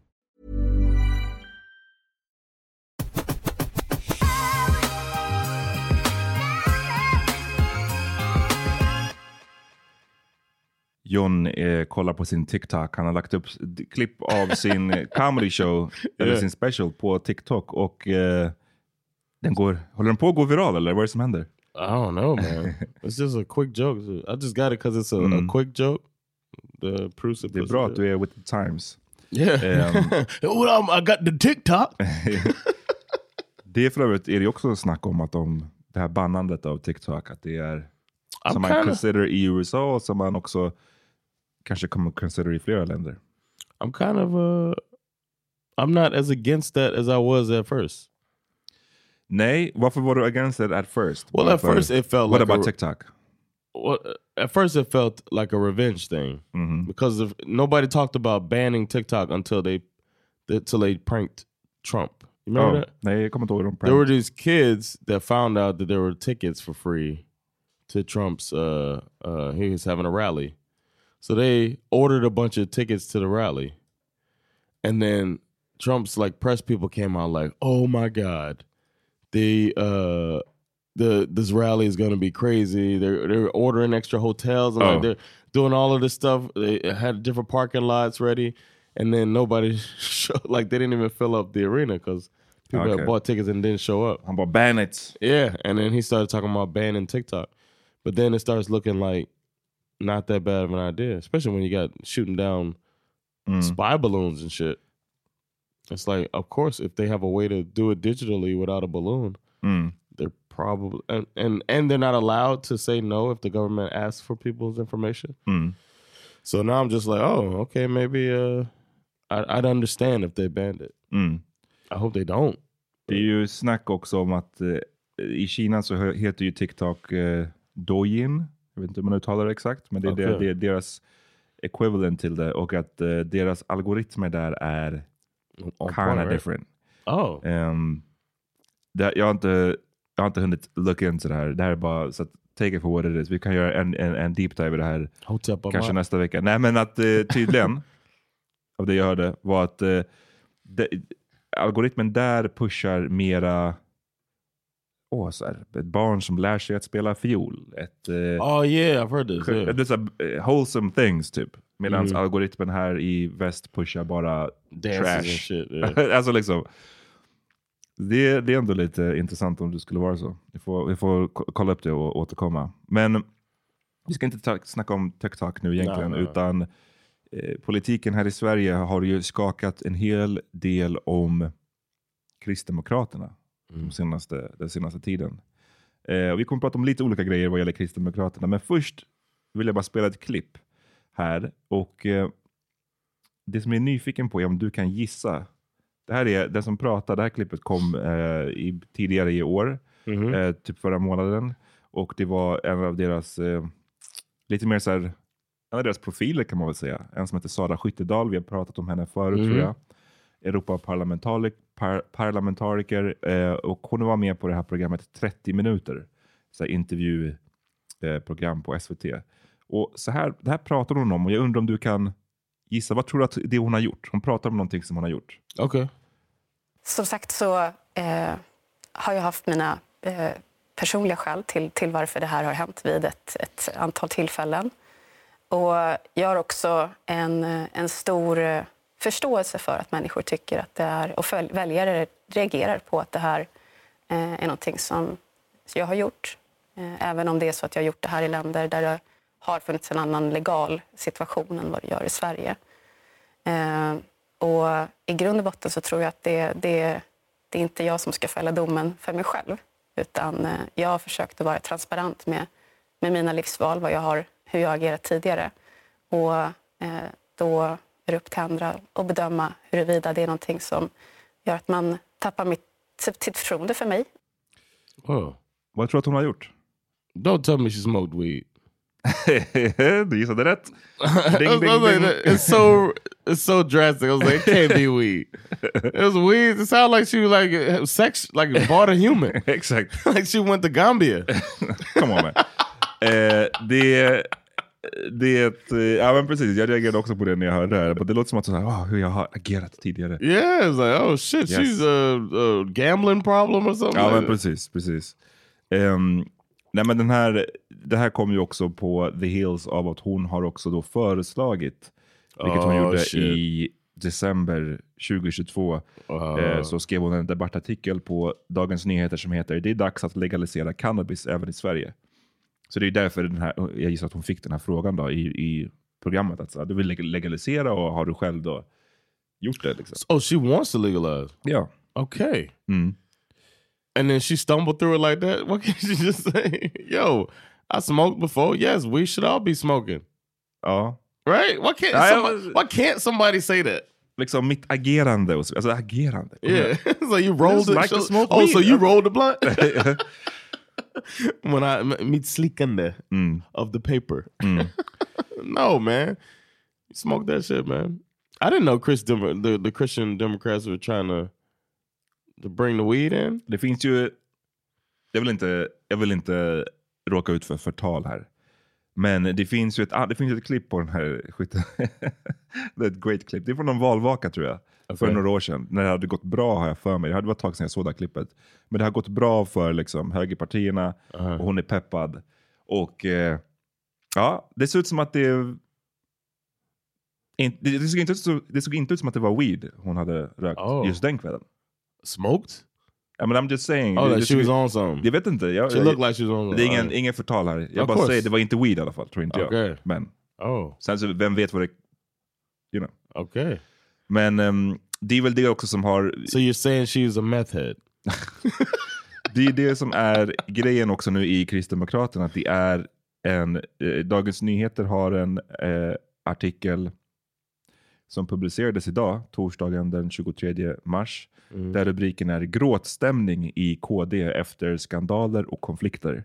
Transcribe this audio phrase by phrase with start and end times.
[11.11, 12.97] John eh, kollar på sin TikTok.
[12.97, 13.45] Han har lagt upp
[13.89, 17.73] klipp av sin comedy show, eller sin special på TikTok.
[17.73, 18.51] Och eh,
[19.41, 21.45] den går, håller den på att gå viral eller vad är det som händer?
[21.75, 22.73] I don't know, man.
[23.01, 23.99] it's just a quick joke.
[24.27, 25.49] I just got it because it's a, Mm.
[25.49, 26.03] a quick joke.
[26.81, 28.97] The proofs Det är bra att du är with the times.
[29.31, 29.95] Yeah.
[30.43, 31.89] Um, I got the TikTok.
[33.63, 36.77] det är för övrigt är det också snack om att de, det här bannandet av
[36.77, 37.87] TikTok, att det är
[38.45, 40.71] I'm som man consider i USA och som man också
[41.63, 43.15] kanske kommer consider i flera länder.
[43.83, 44.73] I'm kind of uh
[45.81, 48.09] I'm not as against that as I was at first.
[49.27, 51.27] Nej, varför var du against it at first?
[51.33, 53.05] Well, at first it felt What like about a- TikTok?
[53.73, 53.97] Well,
[54.37, 56.87] at first it felt like a revenge thing Mhm.
[56.87, 59.81] because of nobody talked about banning TikTok until they
[60.49, 61.45] until they pranked
[61.83, 62.11] Trump.
[62.45, 62.89] You remember Oh, that?
[63.01, 65.99] nej, jag kommer inte ihåg de There were these kids that found out that there
[66.01, 67.25] were tickets for free
[67.87, 70.53] to Trump's uh uh he was having a rally.
[71.21, 73.73] So they ordered a bunch of tickets to the rally.
[74.83, 75.39] And then
[75.79, 78.63] Trump's like press people came out like, "Oh my god.
[79.31, 80.39] The uh
[80.95, 82.97] the this rally is going to be crazy.
[82.97, 84.93] They're they're ordering extra hotels and Oh.
[84.93, 85.15] like they're
[85.53, 86.43] doing all of this stuff.
[86.55, 88.53] They had different parking lots ready
[88.97, 92.29] and then nobody showed, like they didn't even fill up the arena cuz
[92.69, 92.97] people Okay.
[92.99, 94.25] had bought tickets and didn't show up.
[94.25, 95.15] Han bara ban it.
[95.21, 97.49] Yeah, and then he started talking about banning TikTok.
[98.03, 99.29] But then it starts looking like
[100.05, 102.75] not that bad of an idea, especially when you got shooting down
[103.49, 103.63] Mm.
[103.63, 104.77] spy balloons and shit.
[105.89, 108.87] It's like, of course, if they have a way to do it digitally without a
[108.87, 109.93] balloon, Mm.
[110.17, 114.21] they're probably and, and and they're not allowed to say no if the government asks
[114.21, 115.35] for people's information.
[115.47, 115.73] Mm.
[116.43, 118.65] So now I'm just like, oh, okay, maybe uh,
[119.29, 120.93] I, I'd understand if they banned it.
[121.11, 121.39] Mm.
[121.91, 122.59] I hope they don't.
[123.07, 124.77] Det är ju snack också om att eh,
[125.17, 128.45] i Kina så he- heter ju TikTok eh, Douyin.
[128.73, 130.39] Jag vet inte hur man uttalar det exakt, men det är, det, Okej.
[130.39, 131.01] det är deras
[131.61, 135.03] equivalent till det och att eh, deras algoritmer där är
[135.57, 136.29] On kind point, of right?
[136.29, 136.67] different.
[137.05, 138.03] Oh, Um,
[138.93, 139.77] det, jag, har inte,
[140.15, 141.47] jag har inte hunnit look into det här.
[141.47, 143.29] Det här är bara så att take it for what it is.
[143.29, 145.09] Vi kan göra en, en, en deep dive i det här
[145.71, 146.41] kanske nästa vecka.
[146.41, 147.81] Nej men att eh, tydligen,
[148.77, 150.01] av det jag hörde, var att eh,
[150.63, 150.87] det,
[151.57, 153.75] algoritmen där pushar mera
[155.11, 157.73] åh, så här, ett barn som lär sig att spela fiol.
[157.77, 159.49] Ett, eh, Oh yeah, I've heard this.
[159.49, 159.75] Yeah.
[159.75, 161.49] det är så här, eh, wholesome things typ.
[161.79, 162.15] Medan Mm.
[162.15, 165.23] algoritmen här i väst pushar bara Dances trash.
[165.23, 165.71] shit.
[165.71, 166.17] Yeah.
[166.17, 166.65] alltså liksom,
[167.97, 170.37] det, det är ändå lite intressant om det skulle vara så.
[170.53, 172.71] Vi får, vi får ko- kolla upp det och återkomma.
[172.87, 173.23] Men
[174.07, 176.29] vi ska inte ta, snacka om TikTok nu egentligen, nej, nej.
[176.31, 176.61] utan
[177.31, 181.51] eh, politiken här i Sverige har ju skakat en hel del om
[182.45, 183.33] Kristdemokraterna
[183.73, 183.85] Mm.
[183.85, 185.41] de senaste, den senaste tiden.
[186.07, 189.05] Eh, vi kommer prata om lite olika grejer vad gäller Kristdemokraterna, men först
[189.53, 190.57] vill jag bara spela ett klipp
[191.13, 191.51] här.
[191.67, 192.29] Och eh,
[193.45, 195.45] Det som jag är nyfiken på är om du kan gissa.
[196.07, 199.79] Det här är den som pratar, det här klippet kom eh, i, tidigare i år,
[200.05, 200.33] Mhm.
[200.33, 201.53] eh, typ förra månaden.
[201.81, 203.65] Och det var en av deras, eh,
[204.49, 204.99] lite mer så här,
[205.71, 207.05] en av deras profiler kan man väl säga.
[207.15, 209.47] En som heter Sara Skyttedal, vi har pratat om henne förut Mhm.
[209.47, 209.75] tror jag.
[210.45, 216.05] Europaparlamentariker par, parlamentariker, eh, och hon var med på det här programmet 30 minuter.
[216.51, 219.05] Så här intervjuprogram på SVT.
[219.67, 222.13] Och så här, det här pratar hon om och jag undrar om du kan
[222.69, 222.93] gissa.
[222.93, 224.09] Vad tror du att det hon har gjort?
[224.11, 225.39] Hon pratar om någonting som hon har gjort.
[225.59, 225.87] Okay.
[226.85, 228.33] Som sagt så eh,
[228.91, 230.31] har jag haft mina eh,
[230.75, 234.69] personliga skäl till, till varför det här har hänt vid ett, ett antal tillfällen.
[235.47, 235.73] Och
[236.13, 238.63] jag har också en, en stor eh,
[239.01, 243.47] förståelse för att människor tycker att det är, och väljare reagerar på att det här
[244.07, 245.17] eh, är någonting som
[245.73, 246.37] jag har gjort.
[246.75, 248.81] Eh, även om det är så att jag har gjort det här i länder där
[248.81, 248.99] det
[249.39, 252.55] har funnits en annan legal situation än vad det gör i Sverige.
[253.43, 253.95] Eh,
[254.37, 257.01] och i grund och botten så tror jag att det, det,
[257.49, 259.57] det är inte jag som ska fälla domen för mig själv.
[259.95, 262.45] Utan jag har försökt att vara transparent med,
[262.99, 265.51] med mina livsval, vad jag har hur jag agerat tidigare.
[266.09, 266.33] Och
[267.35, 267.77] då
[268.11, 270.89] är upp till andra att bedöma huruvida det är någonting som
[271.45, 272.65] gör att man tappar mitt,
[273.19, 274.05] sitt förtroende för mig.
[275.03, 275.33] Oh.
[275.73, 276.49] Vad tror du att hon har gjort?
[277.15, 278.43] Don't tell me she smoked weed.
[280.09, 280.71] du gissade rätt.
[281.39, 282.03] Ding, ding, ding.
[282.25, 282.93] It's so
[283.25, 284.09] it's so drastic.
[284.09, 285.27] I was like, it can't be weed.
[285.73, 286.59] It was weed.
[286.59, 289.41] It sounded like she was like sex, like bought a human.
[289.47, 290.05] Exakt.
[290.05, 291.25] like she went to Gambia.
[291.93, 292.33] Come on man.
[293.01, 294.25] Eh, det
[295.11, 297.93] det, eh, ja men precis, jag reagerade också på det när jag hörde det här.
[297.93, 300.17] Det låter som att så här, oh, hur jag har agerat tidigare.
[300.21, 301.59] Yeah, it's like oh shit, yes.
[301.59, 304.01] she's a, a, gambling problem or something.
[304.01, 305.15] Ja men precis, precis.
[305.69, 306.25] Um,
[306.73, 310.25] nej men den här, det här kom ju också på the heels av att hon
[310.25, 311.91] har också då föreslagit,
[312.43, 313.23] vilket hon oh, gjorde shit.
[313.23, 315.81] i december 2022, uh.
[316.39, 320.15] eh, så skrev hon en debattartikel på Dagens Nyheter som heter “Det är dags att
[320.15, 321.93] legalisera cannabis även i Sverige”.
[322.73, 325.11] Så det är därför den här, jag gissar att hon fick den här frågan då
[325.11, 325.69] i, i
[326.03, 326.39] programmet.
[326.39, 328.65] Att så, du vill legalisera och har du själv då
[329.39, 329.73] gjort det?
[329.73, 329.95] Liksom.
[330.09, 331.33] Oh, she wants to legalize?
[331.43, 331.69] Ja.
[331.95, 332.49] Okay.
[332.69, 332.95] Mm.
[333.99, 335.47] And then she stumbled through it like that?
[335.47, 336.71] What can she just say?
[336.89, 337.29] Yo,
[337.77, 338.55] I smoked before.
[338.55, 340.01] Yes, we should all be smoking.
[340.63, 340.97] Ja.
[341.25, 341.61] Right?
[341.61, 343.81] Why can't, somebody, why can't somebody say that?
[344.17, 345.33] Liksom mitt agerande.
[345.33, 346.37] Alltså agerande.
[346.41, 346.77] Yeah.
[347.09, 347.75] so you rolled it.
[347.75, 349.37] Like oh, so you rolled the blunt?
[351.43, 353.41] when I mitt slickande mm.
[353.53, 354.31] of the paper.
[354.43, 354.67] Mm.
[355.43, 356.17] no man,
[356.93, 357.99] smoke that shit man.
[358.41, 361.29] I didn't know Chris Dem the, the Christian Democrats were trying to,
[362.41, 363.41] to bring the weed in.
[363.47, 364.09] Det finns ju,
[365.11, 366.65] jag vill inte, jag vill inte
[367.09, 368.27] råka ut för förtal här.
[368.93, 371.61] Men det finns ju ett, ah, det finns ett klipp på den här skiten.
[372.75, 373.45] det är ett great klipp.
[373.45, 374.59] Det är från någon valvaka tror jag.
[374.93, 374.97] Okay.
[374.97, 375.67] För några år sedan.
[375.69, 377.09] När det hade gått bra har jag för mig.
[377.09, 378.29] Det hade varit ett tag sedan jag såg det här klippet.
[378.69, 381.37] Men det har gått bra för liksom, högerpartierna uh -huh.
[381.37, 382.21] och hon är peppad.
[382.67, 383.39] Och eh,
[384.15, 385.55] ja, det ser ut som att det...
[387.37, 389.69] In, det, det, såg inte ut, det såg inte ut som att det var weed
[389.77, 390.87] hon hade rökt oh.
[390.87, 391.41] just den kvällen.
[392.03, 392.51] Smoked?
[393.21, 393.99] I mean, I'm just saying.
[393.99, 395.05] Oh, that she was on something.
[395.05, 395.45] Jag vet inte.
[395.45, 397.69] Jag, she looked like she was on Det är ingen, ingen förtal här.
[397.73, 398.07] Jag of bara course.
[398.07, 399.67] säger det var inte weed i alla fall, tror inte okay.
[399.67, 399.77] jag.
[399.83, 400.09] Men
[400.43, 400.75] oh.
[400.79, 401.69] sen så, vem vet vad det...
[402.73, 403.23] You know.
[403.23, 403.57] Okay.
[404.09, 406.13] Men um, det är väl det också som har...
[406.25, 407.75] So you're saying she's a meth head?
[409.33, 412.25] det är det som är grejen också nu i Kristdemokraterna.
[412.25, 412.87] Att det är
[413.27, 413.55] en...
[413.55, 416.91] Eh, Dagens Nyheter har en eh, artikel
[418.13, 421.29] som publicerades idag, torsdagen den 23 mars.
[421.53, 421.73] Mm.
[421.73, 426.23] Där rubriken är “Gråtstämning i KD efter skandaler och konflikter”.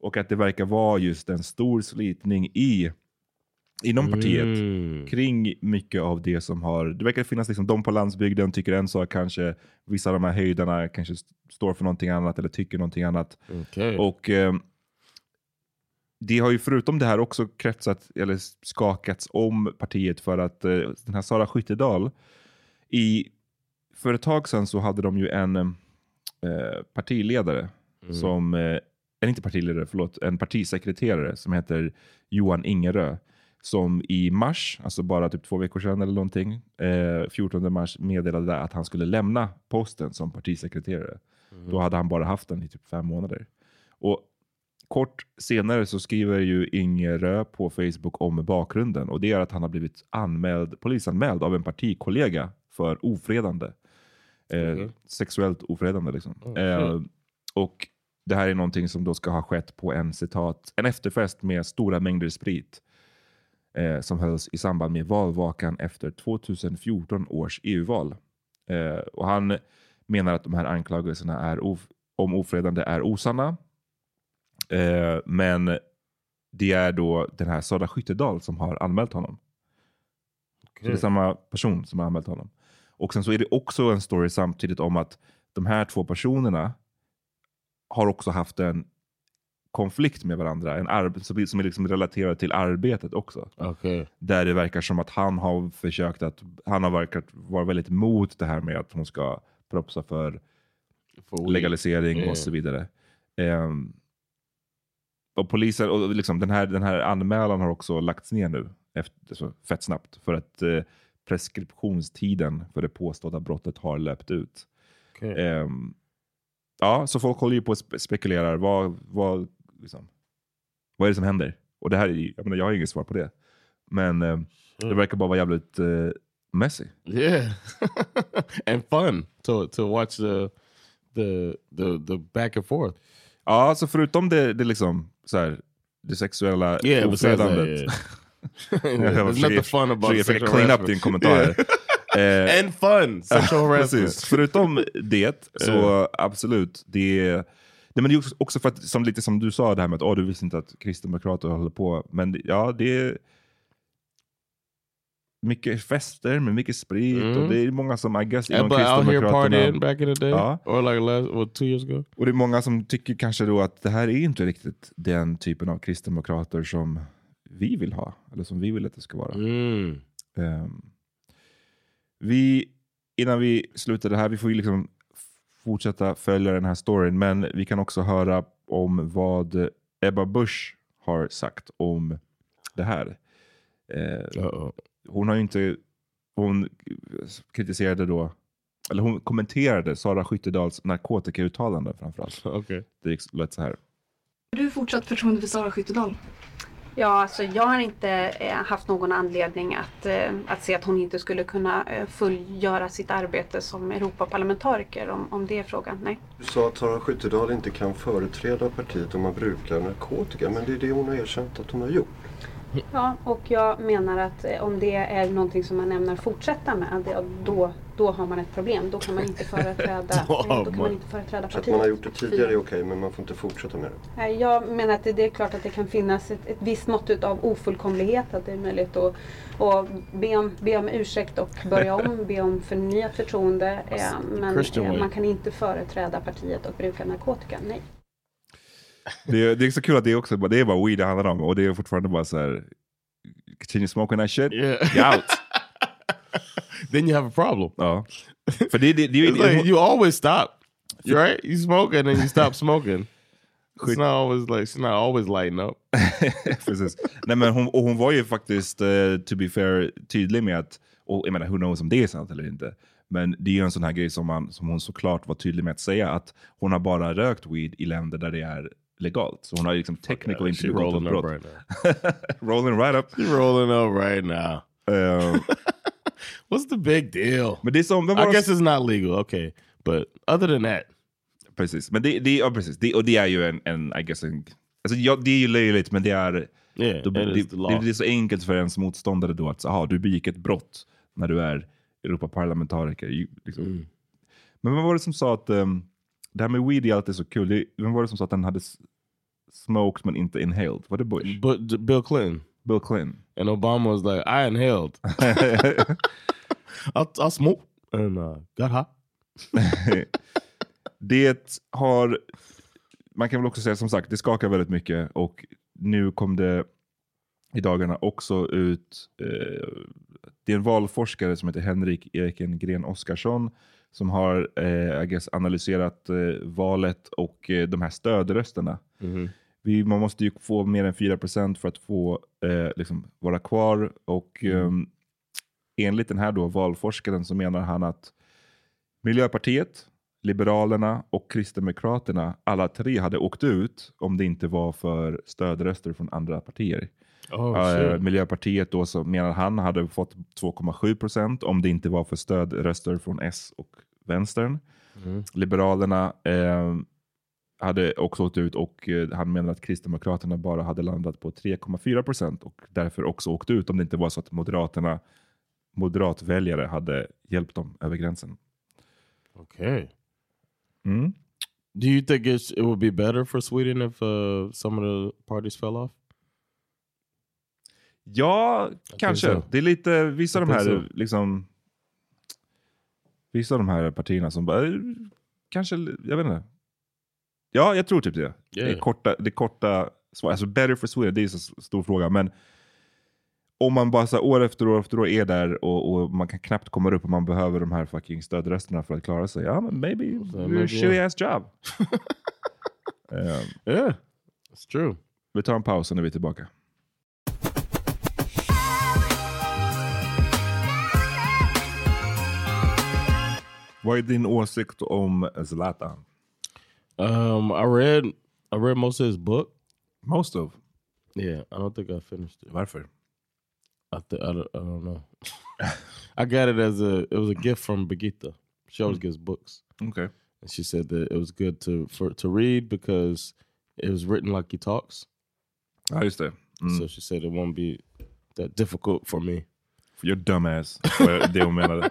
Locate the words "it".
372.26-372.52, 422.42-422.52, 426.48-426.58, 427.10-427.18, 431.12-431.18, 433.78-433.90, 437.22-437.30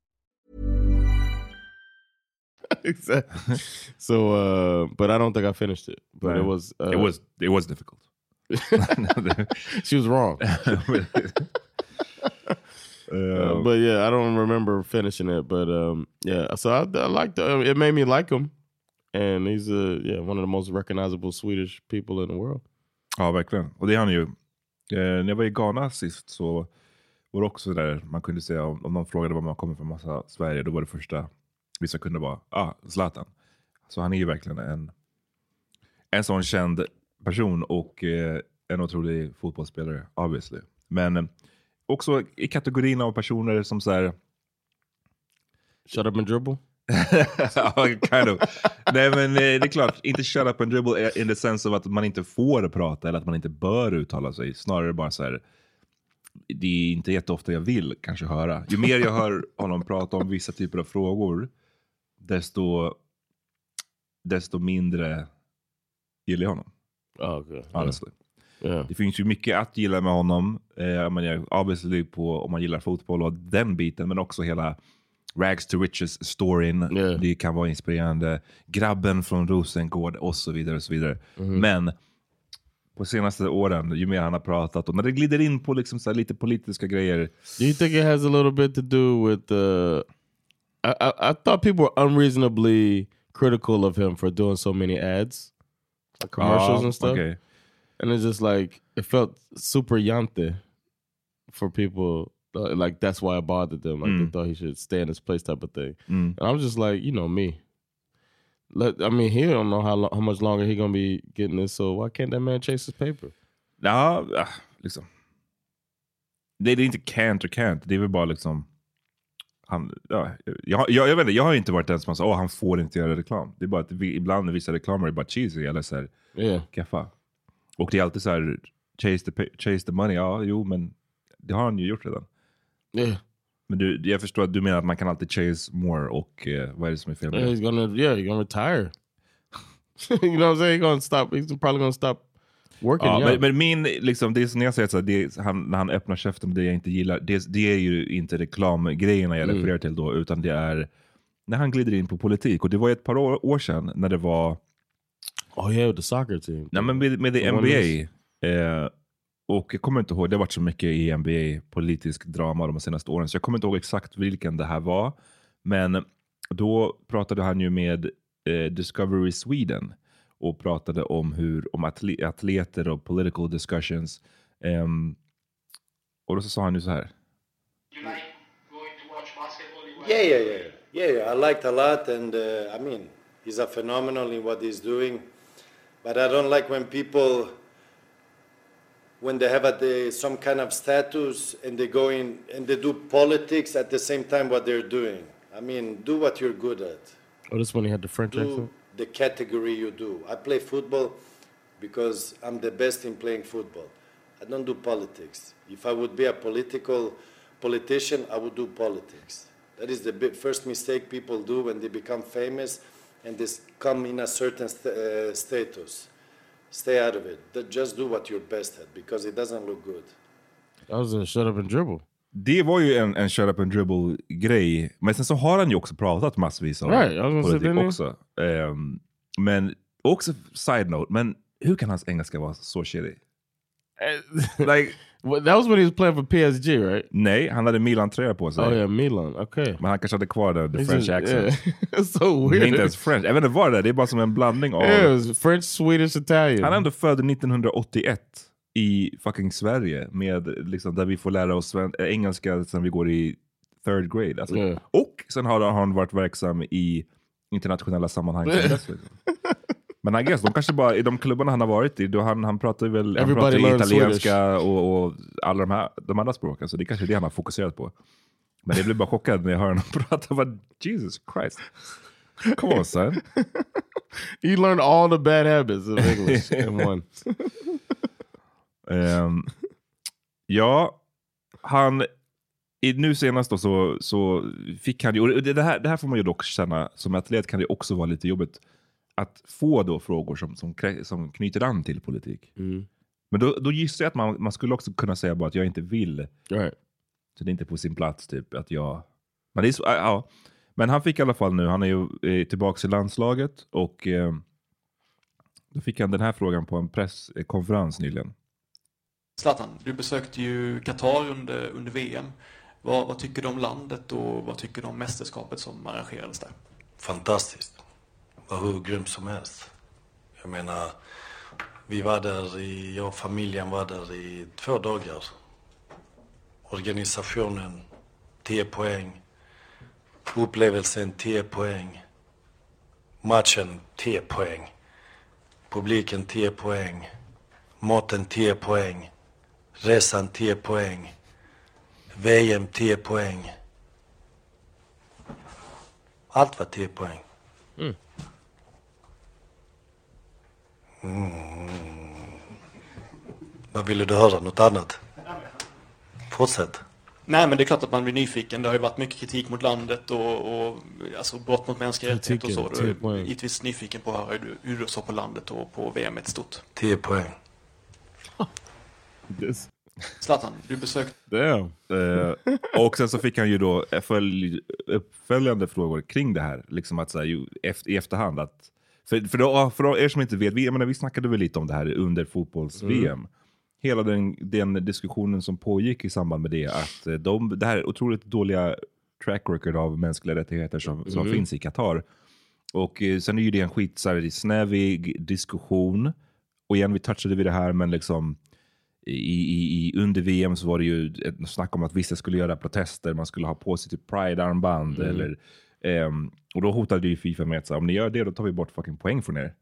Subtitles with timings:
[2.83, 3.57] exactly.
[3.97, 5.99] So, uh, but I don't think I finished it.
[6.13, 8.01] But it was uh, it was it was difficult.
[9.83, 10.39] she was wrong.
[13.11, 15.45] Uh, but yeah, I don't remember finishing it.
[15.45, 17.67] But um, yeah, so I, I liked it.
[17.67, 18.51] It made me like him,
[19.13, 22.61] and he's a yeah one of the most recognizable Swedish people in the world.
[23.17, 23.71] Ja, verkligen.
[23.77, 24.21] Och det är han ju.
[24.21, 26.67] Eh, när jag var i Ghana sist så
[27.31, 29.87] var det också där man kunde säga om, om någon frågade var man kommer från,
[29.87, 31.29] massa Sverige, då var det första
[31.81, 33.25] vissa kunde vara ah, Zlatan.
[33.89, 34.91] Så han är ju verkligen en,
[36.11, 36.85] en sån känd
[37.23, 40.59] person och eh, en otrolig fotbollsspelare, obviously.
[40.87, 41.23] Men eh,
[41.85, 44.13] också i kategorin av personer som så här...
[45.85, 46.57] Shut up and dribble?
[48.09, 48.39] kind of.
[48.93, 51.75] Nej men eh, det är klart, inte shut up and dribble in the sense av
[51.75, 54.53] att man inte får prata eller att man inte bör uttala sig.
[54.53, 55.41] Snarare bara så här,
[56.47, 58.63] det är inte jätteofta jag vill kanske höra.
[58.69, 61.49] Ju mer jag hör honom prata om vissa typer av frågor,
[62.21, 62.93] desto,
[64.23, 65.27] desto mindre
[66.27, 66.71] gillar jag honom.
[67.19, 67.61] Oh, okay.
[67.71, 68.09] Honestly.
[68.61, 68.87] Yeah.
[68.87, 70.59] Det finns ju mycket att gilla med honom.
[70.77, 74.75] Eh, men jag, obviously på om man gillar fotboll och den biten, men också hela
[75.35, 76.79] rags to riches storyn.
[77.21, 78.41] Det kan vara inspirerande.
[78.65, 80.75] Grabben från Rosengård och så vidare.
[80.75, 81.17] och så vidare.
[81.35, 81.59] Mhm.
[81.59, 81.91] Men
[82.97, 85.99] på senaste åren, ju mer han har pratat och när det glider in på liksom
[85.99, 87.29] så lite politiska grejer.
[87.59, 90.01] Do you think it has a little bit to do with uh
[90.83, 95.51] I, I, I thought people were unreasonably critical of him for doing so many ads,
[96.21, 97.11] like commercials Ah, and stuff.
[97.11, 97.37] okay.
[97.99, 100.55] And it's just like it felt super yante
[101.51, 102.31] for people.
[102.55, 104.01] uh, Like that's why it bothered them.
[104.01, 104.19] Like Mm.
[104.25, 105.95] they thought he should stay in his place, type of thing.
[106.09, 106.35] Mm.
[106.37, 107.59] And I was just like, you know me.
[108.73, 111.57] Let I mean, he don't know how lo- how much longer he gonna be getting
[111.57, 111.73] this.
[111.73, 113.31] So why can't that man chase his paper?
[113.83, 114.49] Ja, ah,
[114.83, 115.03] liksom.
[116.59, 117.81] Det, är inte can't or can't.
[117.85, 118.65] Det är väl bara liksom...
[119.71, 122.37] Han, ja, jag, jag, jag, vet inte, jag har inte varit den som sa att
[122.37, 123.53] han får inte göra reklam.
[123.57, 126.61] Det är bara att vi, ibland vissa reklamer är bara cheesy eller så här, Yeah.
[126.71, 127.07] kaffa.
[127.77, 128.59] Och det är alltid så här,
[129.01, 130.15] chase the, chase the money.
[130.15, 130.93] Ja, jo, men
[131.37, 132.25] det har han ju gjort redan.
[132.93, 133.17] Yeah.
[133.69, 136.69] Men du, jag förstår att du menar att man kan alltid chase more och eh,
[136.75, 138.91] vad är det som är fel med Yeah, he's gonna yeah, he's gonna retire.
[140.27, 140.81] you know what I'm saying?
[140.81, 141.33] He's gonna stop.
[141.35, 142.17] He's probably gonna stop
[142.81, 143.07] working.
[143.07, 143.31] Ja, young.
[143.31, 145.77] men, men min, liksom, det är som jag säger så här, det är, han, när
[145.77, 149.43] han öppnar käften med det jag inte gillar, det, det är ju inte reklamgrejerna jag
[149.43, 149.55] Mm.
[149.55, 150.87] refererar till då, utan det är
[151.47, 152.63] när han glider in på politik.
[152.63, 154.57] Och det var ett par år, år sedan när det var
[155.55, 156.69] oh yeah, the soccer team.
[156.71, 158.07] Nej, men med, med det NBA.
[158.47, 158.89] Eh,
[159.47, 162.79] och jag kommer inte ihåg, det har varit så mycket i NBA politisk drama de
[162.79, 165.13] senaste åren, så jag kommer inte ihåg exakt vilken det här var.
[165.63, 166.05] Men
[166.49, 168.05] då pratade han ju med
[168.49, 169.93] eh, Discovery Sweden
[170.41, 174.21] och pratade om hur om atle atleter och political discussions.
[174.63, 175.15] Ehm,
[176.27, 177.09] och då så sa han ju så här.
[180.07, 180.61] Yeah, yeah, yeah,
[180.93, 181.33] yeah, yeah.
[181.33, 183.09] I liked a lot, and uh, I mean,
[183.45, 185.21] he's a phenomenal in what he's doing.
[186.03, 187.49] But I don't like when people,
[189.19, 192.75] when they have a, the, some kind of status and they go in and they
[192.75, 195.23] do politics at the same time what they're doing.
[195.55, 196.99] I mean, do what you're good at.
[197.51, 198.71] Oh, this one he had the French Do accent.
[198.97, 200.23] The category you do.
[200.27, 201.13] I play football
[201.79, 203.87] because I'm the best in playing football.
[204.41, 205.53] I don't do politics.
[205.69, 207.13] If I would be a political
[207.59, 209.45] politician, I would do politics.
[209.77, 212.81] That is the first mistake people do when they become famous
[213.23, 213.47] and they
[213.79, 216.07] come in a certain st- uh, status.
[216.69, 217.69] Stay out of it.
[217.69, 220.03] Just do what you're best at because it doesn't look good.
[220.87, 222.01] That was a shut up and dribble.
[222.33, 224.95] Det var ju en, en shut up and dribble grej.
[224.99, 228.15] Men sen så har han ju också pratat massvis om Right, say, politik också.
[228.41, 228.99] Ehm,
[229.39, 233.13] men också side note, men hur kan hans engelska vara så shitty?
[234.57, 237.07] like, Well, that was when he was playing for PSG, right?
[237.11, 238.65] nej, han hade Milan-tröja på sig.
[238.65, 239.35] Oh yeah, Milan.
[239.35, 239.75] Okay.
[239.79, 241.65] Men han kanske hade kvar den, the He's French in- accent.
[241.91, 242.03] yeah.
[242.05, 242.63] So weird.
[242.63, 243.25] inte ens French.
[243.25, 244.83] Jag vet inte vad det är, det är bara som en blandning av...
[244.83, 246.63] Yeah, French, Swedish, Italian.
[246.63, 248.21] Han är ändå född 1981
[248.73, 253.09] i fucking Sverige, med, liksom, där vi får lära oss äh, engelska sen vi går
[253.09, 253.35] i
[253.85, 254.41] third grade.
[254.41, 254.55] Alltså.
[254.55, 254.79] Yeah.
[254.91, 257.05] Och sen har han varit verksam i
[257.51, 258.47] internationella sammanhang.
[258.47, 258.97] liksom.
[260.03, 262.43] Men I guess, de kanske bara, i de klubbarna han har varit i, då han,
[262.43, 266.77] han pratar väl han pratar italienska och, och alla de, här, de andra språken, så
[266.77, 267.91] det är kanske är det han har fokuserat på.
[268.63, 270.35] Men jag blir bara chockad när jag hör honom prata.
[270.35, 271.59] Bara, Jesus Christ.
[272.57, 273.15] Come on son.
[274.41, 277.01] You learned all the bad habits of English in one.
[278.91, 279.43] Ehm,
[280.45, 281.01] ja,
[281.61, 282.03] han...
[282.83, 285.41] I, nu senast då så, så fick han ju...
[285.41, 287.95] Det, det, här, det här får man ju dock känna, som atlet kan det också
[287.95, 288.59] vara lite jobbigt.
[289.15, 292.51] Att få då frågor som, som, som knyter an till politik.
[293.31, 295.65] Men då, då gissar jag att man, man skulle också kunna säga bara att jag
[295.65, 296.27] inte vill.
[296.49, 296.73] Right.
[297.37, 299.03] Så det är inte på sin plats typ att jag...
[299.53, 300.29] Men, det är så, ja, ja.
[300.75, 304.07] Men han fick i alla fall nu, han är ju eh, tillbaka i landslaget och
[304.07, 304.33] eh,
[305.69, 308.33] då fick han den här frågan på en presskonferens nyligen.
[309.41, 312.31] Zlatan, du besökte ju Qatar under, under VM.
[312.81, 316.49] Vad, vad tycker du om landet och vad tycker du om mästerskapet som arrangerades där?
[316.97, 317.77] Fantastiskt.
[318.35, 319.71] Det var hur grymt som helst.
[320.41, 320.91] Jag menar,
[321.87, 325.23] vi var där i, jag och familjen var där i två dagar.
[326.63, 327.81] Organisationen,
[328.43, 329.21] 10 poäng.
[330.35, 332.05] Upplevelsen, 10 poäng.
[333.21, 334.73] Matchen, 10 poäng.
[335.69, 337.09] Publiken, 10 poäng.
[337.79, 339.11] Maten, 10 poäng.
[339.83, 341.15] Resan, 10 poäng.
[342.15, 343.51] VM, 10 poäng.
[346.29, 347.19] Allt var 10 poäng.
[347.77, 347.95] Mm.
[351.01, 351.69] Mm.
[353.71, 354.39] Vad ville du höra?
[354.39, 354.99] Något annat?
[356.31, 356.79] Fortsätt.
[357.25, 358.61] Nej, men det är klart att man blir nyfiken.
[358.61, 360.77] Det har ju varit mycket kritik mot landet och, och
[361.17, 362.81] alltså brott mot mänskliga rättigheter och så.
[362.81, 365.73] Du är givetvis nyfiken på att höra hur du, hur du såg på landet och
[365.73, 366.61] på VM i stort.
[366.73, 367.40] 10 poäng.
[370.19, 371.13] Zlatan, du besökte...
[371.25, 371.71] Damn.
[371.89, 372.33] Eh,
[372.85, 376.65] och sen så fick han ju då följ, uppföljande frågor kring det här.
[376.67, 378.39] Liksom att så här, ju, efter, I efterhand.
[378.39, 378.71] Att,
[379.09, 381.59] för, för, då, för er som inte vet, vi, jag menar, vi snackade väl lite
[381.59, 383.19] om det här under fotbolls-VM.
[383.19, 383.27] Mm.
[383.81, 386.67] Hela den, den diskussionen som pågick i samband med det.
[386.67, 388.75] Att eh, de, det här otroligt dåliga
[389.25, 391.33] track record av mänskliga rättigheter som, som Mm.
[391.33, 392.03] finns i Qatar.
[392.73, 396.11] Och eh, sen är ju det en skit så här, snävig diskussion.
[396.67, 398.35] Och igen, vi touchade vid det här, men liksom
[399.05, 399.11] i,
[399.87, 403.13] i, under VM så var det ju ett snack om att vissa skulle göra protester,
[403.13, 404.99] man skulle ha på sig typ Pride-armband.
[404.99, 405.09] Mm.
[405.09, 405.37] Eller,
[405.83, 408.43] ehm, och då hotade ju Fifa med att så om ni gör det då tar
[408.43, 409.53] vi bort fucking poäng från er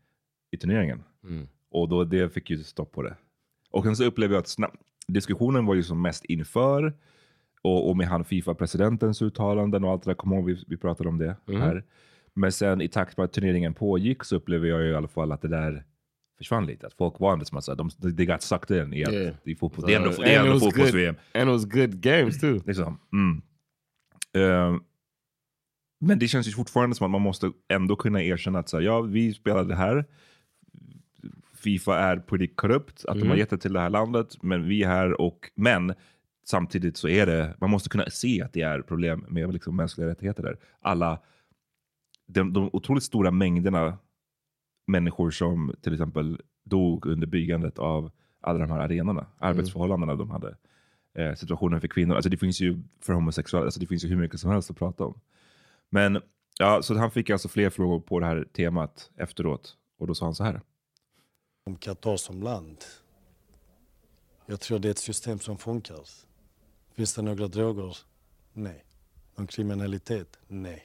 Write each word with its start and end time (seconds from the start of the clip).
i 0.51 0.57
turneringen. 0.57 1.03
Mm. 1.23 1.47
Och 1.71 1.89
då, 1.89 2.03
det 2.03 2.33
fick 2.33 2.49
ju 2.49 2.57
stopp 2.57 2.91
på 2.91 3.01
det. 3.03 3.15
Och 3.71 3.83
sen 3.83 3.95
så 3.95 4.03
upplever 4.03 4.33
jag 4.35 4.41
att 4.41 4.47
snabb, 4.47 4.71
diskussionen 5.07 5.65
var 5.65 5.75
ju 5.75 5.83
som 5.83 6.01
mest 6.01 6.25
inför 6.25 6.93
och, 7.61 7.89
och 7.89 7.97
med 7.97 8.07
han 8.07 8.23
Fifa-presidentens 8.25 9.21
uttalanden 9.21 9.83
och 9.83 9.91
allt 9.91 10.03
det 10.03 10.09
där. 10.09 10.15
Kommer 10.15 10.41
vi, 10.41 10.63
vi 10.67 10.77
pratade 10.77 11.09
om 11.09 11.17
det 11.17 11.35
Mhm. 11.45 11.61
här. 11.61 11.83
Men 12.33 12.51
sen 12.51 12.81
i 12.81 12.87
takt 12.87 13.17
med 13.17 13.23
att 13.23 13.33
turneringen 13.33 13.73
pågick 13.73 14.23
så 14.23 14.35
upplever 14.35 14.67
jag 14.67 14.81
ju 14.83 14.89
i 14.91 14.95
alla 14.95 15.07
fall 15.07 15.31
att 15.31 15.41
det 15.41 15.47
där 15.47 15.83
försvann 16.39 16.65
lite. 16.65 16.87
Att 16.87 16.93
folk 16.93 17.19
var 17.19 17.37
att 17.57 17.65
säga, 17.65 17.75
de, 17.75 17.89
they 17.89 18.25
got 18.25 18.41
sucked 18.41 18.77
in 18.87 18.93
i 18.93 18.99
Yeah. 18.99 19.35
det 19.43 19.51
är 19.51 19.55
fotboll. 19.55 19.85
Det 19.85 19.93
är 19.93 19.97
ändå, 19.97 20.09
det 20.11 20.35
är 20.35 20.39
ändå 20.45 20.59
fotbolls-VM. 20.59 21.15
And 21.33 21.43
it 21.43 21.47
was 21.53 21.65
good 21.65 22.01
games 22.01 22.39
too. 22.39 22.61
Liksom. 22.65 22.99
Mm. 23.13 23.41
Eh, 24.37 24.79
men 26.01 26.19
det 26.19 26.27
känns 26.27 26.47
ju 26.47 26.51
fortfarande 26.51 26.95
som 26.95 27.05
att 27.05 27.11
man 27.11 27.21
måste 27.21 27.51
ändå 27.67 27.95
kunna 27.95 28.23
erkänna 28.23 28.59
att 28.59 28.69
så 28.69 28.77
här, 28.77 28.83
ja, 28.83 29.01
vi 29.01 29.33
spelade 29.33 29.75
här. 29.75 30.05
Fifa 31.55 31.99
är 31.99 32.17
pretty 32.17 32.47
korrupt, 32.47 33.05
att 33.05 33.15
de 33.15 33.21
har 33.21 33.27
Mhm. 33.27 33.37
gett 33.37 33.49
det 33.49 33.57
till 33.57 33.73
det 33.73 33.79
här 33.79 33.89
landet, 33.89 34.43
men 34.43 34.67
vi 34.67 34.83
är 34.83 34.87
här 34.87 35.21
och 35.21 35.51
men 35.55 35.93
samtidigt 36.45 36.97
så 36.97 37.07
är 37.07 37.25
det, 37.25 37.55
man 37.61 37.69
måste 37.69 37.89
kunna 37.89 38.05
se 38.09 38.41
att 38.41 38.53
det 38.53 38.61
är 38.61 38.81
problem 38.81 39.25
med 39.29 39.53
liksom 39.53 39.75
mänskliga 39.75 40.07
rättigheter 40.07 40.43
där. 40.43 40.57
Alla, 40.81 41.19
de, 42.27 42.53
de 42.53 42.69
otroligt 42.73 43.03
stora 43.03 43.31
mängderna 43.31 43.97
människor 44.89 45.31
som 45.31 45.75
till 45.81 45.93
exempel 45.93 46.41
dog 46.63 47.05
under 47.05 47.27
byggandet 47.27 47.79
av 47.79 48.11
alla 48.41 48.59
de 48.59 48.71
här 48.71 48.79
arenorna, 48.79 49.25
arbetsförhållandena 49.37 50.15
de 50.15 50.29
hade, 50.29 50.57
eh, 51.13 51.35
situationen 51.35 51.81
för 51.81 51.87
kvinnor. 51.87 52.15
Alltså 52.15 52.29
det 52.29 52.37
finns 52.37 52.61
ju 52.61 52.83
för 52.99 53.13
homosexuella, 53.13 53.65
alltså 53.65 53.79
det 53.79 53.87
finns 53.87 54.05
ju 54.05 54.07
hur 54.07 54.15
mycket 54.15 54.39
som 54.39 54.51
helst 54.51 54.71
att 54.71 54.77
prata 54.77 55.05
om. 55.05 55.19
Men 55.89 56.21
ja, 56.59 56.81
så 56.81 56.97
han 56.97 57.11
fick 57.11 57.29
alltså 57.29 57.47
fler 57.47 57.69
frågor 57.69 57.99
på 57.99 58.19
det 58.19 58.25
här 58.25 58.47
temat 58.53 59.11
efteråt 59.15 59.75
och 59.99 60.07
då 60.07 60.15
sa 60.15 60.25
han 60.25 60.35
så 60.35 60.43
här. 60.43 60.61
Om 61.65 61.75
Qatar 61.75 62.17
som 62.17 62.43
land. 62.43 62.77
Jag 64.45 64.59
tror 64.59 64.79
det 64.79 64.87
är 64.87 64.91
ett 64.91 64.97
system 64.97 65.39
som 65.39 65.57
funkar. 65.57 65.99
Finns 66.95 67.15
det 67.15 67.21
några 67.21 67.47
droger? 67.47 67.97
Nej. 68.53 68.85
Någon 69.35 69.47
kriminalitet? 69.47 70.39
Nej. 70.47 70.83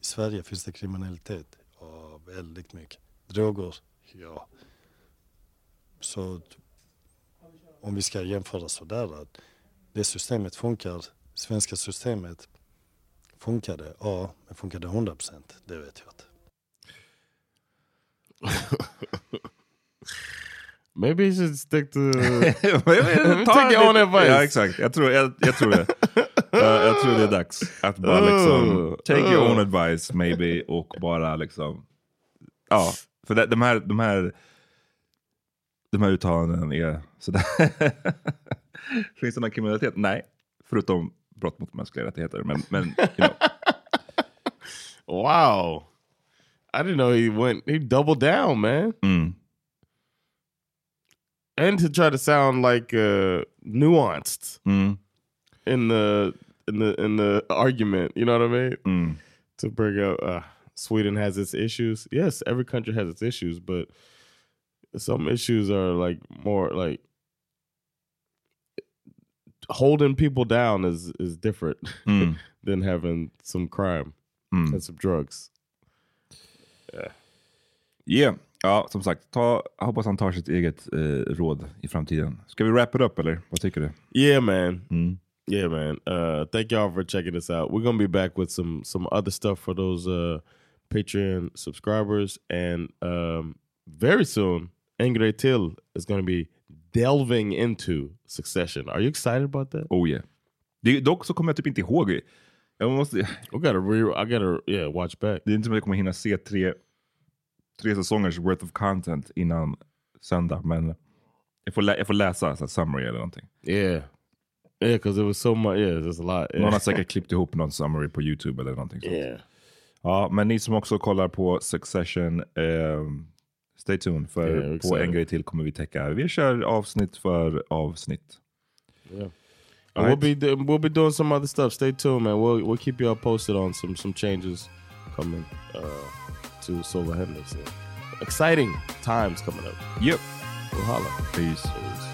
I 0.00 0.04
Sverige 0.04 0.42
finns 0.42 0.64
det 0.64 0.72
kriminalitet? 0.72 1.58
Ja, 1.80 2.20
väldigt 2.26 2.72
mycket. 2.72 3.03
Droger? 3.26 3.74
Ja. 4.12 4.48
Så 6.00 6.40
om 7.80 7.94
vi 7.94 8.02
ska 8.02 8.22
jämföra 8.22 8.68
sådär 8.68 9.22
att 9.22 9.38
det 9.92 10.04
systemet 10.04 10.56
funkar, 10.56 11.04
svenska 11.34 11.76
systemet 11.76 12.48
funkar 13.38 13.76
det? 13.76 13.94
Ja, 14.00 14.34
men 14.46 14.54
funkar 14.54 14.78
det 14.78 14.86
100 14.86 15.14
procent? 15.14 15.56
Det 15.64 15.76
vet 15.78 16.02
jag 16.04 16.12
inte. 16.12 16.24
Maybe 20.96 21.24
he 21.24 21.32
should 21.32 21.58
stick 21.58 21.90
to... 21.92 21.98
Ta 22.12 23.44
Take 23.54 23.74
your 23.74 23.88
own 23.88 23.96
advice. 23.96 24.28
Ja, 24.28 24.44
exakt. 24.44 24.78
Jag 24.78 24.92
tror, 24.92 25.10
jag, 25.10 25.32
jag 25.38 25.56
tror 25.56 25.70
det. 25.70 25.86
Ja, 26.50 26.82
jag 26.84 27.00
tror 27.00 27.12
det 27.12 27.22
är 27.22 27.30
dags 27.30 27.60
att 27.82 27.98
bara 27.98 28.20
liksom, 28.20 28.76
Oh. 28.78 28.96
take 28.96 29.20
your 29.20 29.44
Oh. 29.46 29.50
own 29.50 29.58
advice 29.58 30.12
maybe 30.12 30.62
och 30.62 30.94
bara 31.00 31.36
liksom, 31.36 31.86
ja, 32.70 32.92
för 33.26 33.46
de 33.46 33.62
här, 33.62 33.80
de 33.80 33.98
här, 33.98 34.32
de 35.92 36.02
här 36.02 36.10
uttalanden 36.10 36.72
är 36.72 37.00
sådär. 37.18 37.42
Finns 39.20 39.34
det 39.34 39.40
någon 39.40 39.50
kriminalitet? 39.50 39.96
Nej, 39.96 40.22
förutom 40.64 41.12
brott 41.34 41.58
mot 41.58 41.74
mänskliga 41.74 42.06
rättigheter. 42.06 42.42
Men, 42.42 42.62
men 42.68 42.84
you 42.84 42.94
know. 43.16 43.30
Wow. 45.06 45.84
I 46.72 46.78
didn't 46.82 46.96
know 46.96 47.12
he 47.12 47.28
went, 47.28 47.62
he 47.66 47.78
doubled 47.78 48.20
down, 48.20 48.60
man. 48.60 48.92
Mm. 49.02 49.34
And 51.56 51.78
to 51.78 51.88
try 51.88 52.10
to 52.10 52.18
sound 52.18 52.62
like 52.62 52.92
uh, 52.94 53.42
nuanced 53.64 54.60
Mm. 54.66 54.98
in 55.66 55.88
the 55.88 56.32
in 56.68 56.78
the 56.80 57.04
in 57.04 57.16
the 57.16 57.42
argument, 57.50 58.12
you 58.16 58.24
know 58.24 58.38
what 58.38 58.48
I 58.48 58.52
mean? 58.52 58.76
Mm. 58.84 59.16
To 59.58 59.70
bring 59.70 60.00
up 60.00 60.18
uh, 60.22 60.40
Sweden 60.74 61.16
has 61.16 61.38
its 61.38 61.54
issues. 61.54 62.08
Yes, 62.12 62.42
every 62.46 62.64
country 62.64 62.94
has 62.94 63.08
its 63.08 63.22
issues, 63.22 63.60
but 63.60 63.86
some 64.96 65.28
issues 65.32 65.70
are 65.70 65.92
like 66.08 66.20
more 66.44 66.70
like 66.86 67.00
holding 69.68 70.14
people 70.14 70.44
down 70.44 70.84
is 70.84 71.12
is 71.20 71.36
different 71.36 71.78
Mm. 72.06 72.34
than 72.64 72.82
having 72.82 73.30
some 73.42 73.68
crime 73.68 74.12
Mm. 74.52 74.72
and 74.72 74.82
some 74.82 74.96
drugs. 74.96 75.50
Yeah. 76.92 77.12
Yeah. 78.06 78.34
Ja, 78.62 78.86
som 78.90 79.02
sagt, 79.02 79.30
ta, 79.30 79.62
jag 79.78 79.86
hoppas 79.86 80.06
han 80.06 80.16
tar 80.16 80.32
sitt 80.32 80.48
eget 80.48 80.88
eh, 80.92 81.34
råd 81.34 81.64
i 81.82 81.88
framtiden. 81.88 82.40
Ska 82.46 82.64
vi 82.64 82.70
wrap 82.70 82.94
it 82.94 83.00
up 83.00 83.18
eller? 83.18 83.40
Vad 83.50 83.60
tycker 83.60 83.80
du? 83.80 83.90
Yeah, 84.20 84.42
man. 84.42 84.80
Mm. 84.90 85.18
Yeah, 85.50 85.70
man. 85.70 85.98
Uh, 86.06 86.44
thank 86.52 86.72
y'all 86.72 86.90
for 86.92 87.04
checking 87.04 87.32
this 87.34 87.50
out. 87.50 87.70
We're 87.70 87.84
gonna 87.84 87.98
be 87.98 88.06
back 88.08 88.38
with 88.38 88.50
some 88.50 88.82
some 88.84 89.06
other 89.12 89.30
stuff 89.30 89.58
for 89.58 89.74
those 89.74 90.06
uh, 90.10 90.40
Patreon 90.90 91.50
subscribers, 91.54 92.38
and 92.50 92.90
um, 93.02 93.54
very 93.86 94.24
soon, 94.24 94.70
Ingrid 94.98 95.38
Till 95.38 95.76
is 95.94 96.04
gonna 96.06 96.22
be 96.22 96.46
delving 96.92 97.52
into 97.52 98.10
Succession. 98.26 98.88
Are 98.88 99.00
you 99.00 99.08
excited 99.08 99.42
about 99.44 99.70
that? 99.70 99.86
Oh 99.90 100.08
yeah. 100.08 100.22
Det, 100.82 101.00
dock 101.00 101.24
så 101.24 101.34
kommer 101.34 101.50
jag 101.50 101.56
typ 101.56 101.66
inte 101.66 101.80
ihåg. 101.80 102.20
Jag 102.78 102.90
måste, 102.90 103.18
I 103.18 103.26
gotta 103.52 103.72
re- 103.78 104.22
I 104.26 104.30
gotta 104.30 104.70
yeah 104.72 104.92
watch 104.92 105.18
back. 105.18 105.42
det 105.44 105.50
är 105.52 105.54
inte 105.54 105.64
som 105.64 105.72
att 105.72 105.76
jag 105.76 105.82
kommer 105.82 105.96
hinna 105.96 106.12
se 106.12 106.36
tre, 106.36 106.72
tre 107.82 107.94
säsongers 107.94 108.38
worth 108.38 108.64
of 108.64 108.72
content 108.72 109.30
innan 109.36 109.76
söndag, 110.20 110.60
men 110.64 110.94
jag 111.64 111.74
får, 111.74 111.82
lä, 111.82 111.96
jag 111.96 112.06
får 112.06 112.14
läsa 112.14 112.56
så 112.56 112.68
summary 112.68 113.02
eller 113.04 113.18
någonting. 113.18 113.48
Yeah, 113.62 114.02
yeah, 114.80 114.94
because 114.94 115.20
it 115.20 115.26
was 115.26 115.38
so 115.38 115.54
much. 115.54 115.78
Yeah, 115.78 116.02
there's 116.02 116.20
a 116.30 116.40
lot. 116.40 116.60
Någon 116.60 116.72
har 116.72 116.80
säkert 116.80 117.10
klippt 117.10 117.32
ihop 117.32 117.54
någon 117.54 117.70
summary 117.72 118.08
på 118.08 118.22
YouTube 118.22 118.62
eller 118.62 118.70
någonting 118.72 119.00
sånt. 119.00 119.12
Yeah. 119.12 119.40
Ja, 120.04 120.28
men 120.32 120.48
ni 120.48 120.58
som 120.58 120.74
också 120.74 120.98
kollar 120.98 121.28
på 121.28 121.58
Succession, 121.62 122.40
ehm, 122.40 123.26
stay 123.76 123.98
tuned. 123.98 124.30
För 124.30 124.48
Yeah, 124.48 124.80
på 124.80 124.98
en 124.98 125.12
grej 125.12 125.26
till 125.26 125.42
kommer 125.44 125.64
vi 125.64 125.72
täcka. 125.72 126.08
Vi 126.08 126.28
kör 126.28 126.62
avsnitt 126.62 127.16
för 127.16 127.64
avsnitt. 127.70 128.38
Yeah. 129.12 129.28
All 129.96 130.04
we'll 130.04 130.20
right. 130.20 130.38
be 130.38 130.54
we'll 130.54 130.78
be 130.78 130.88
doing 130.88 131.12
some 131.12 131.34
other 131.34 131.46
stuff. 131.46 131.72
Stay 131.72 131.92
tuned, 131.92 132.22
man. 132.22 132.32
We'll 132.32 132.62
we'll 132.62 132.76
keep 132.76 133.00
y'all 133.00 133.16
posted 133.16 133.56
on 133.56 133.74
some 133.74 133.96
some 133.96 134.14
changes 134.14 134.68
coming 135.16 135.44
uh, 135.74 135.80
to 136.66 136.82
Silver 136.82 137.14
Henderson. 137.14 137.60
Exciting 138.20 138.74
times 139.02 139.40
coming 139.40 139.64
up. 139.66 140.02
Yep. 140.02 140.20
We'll 140.72 140.82
holla. 140.82 141.10
Peace. 141.32 141.62
Peace. 141.62 142.13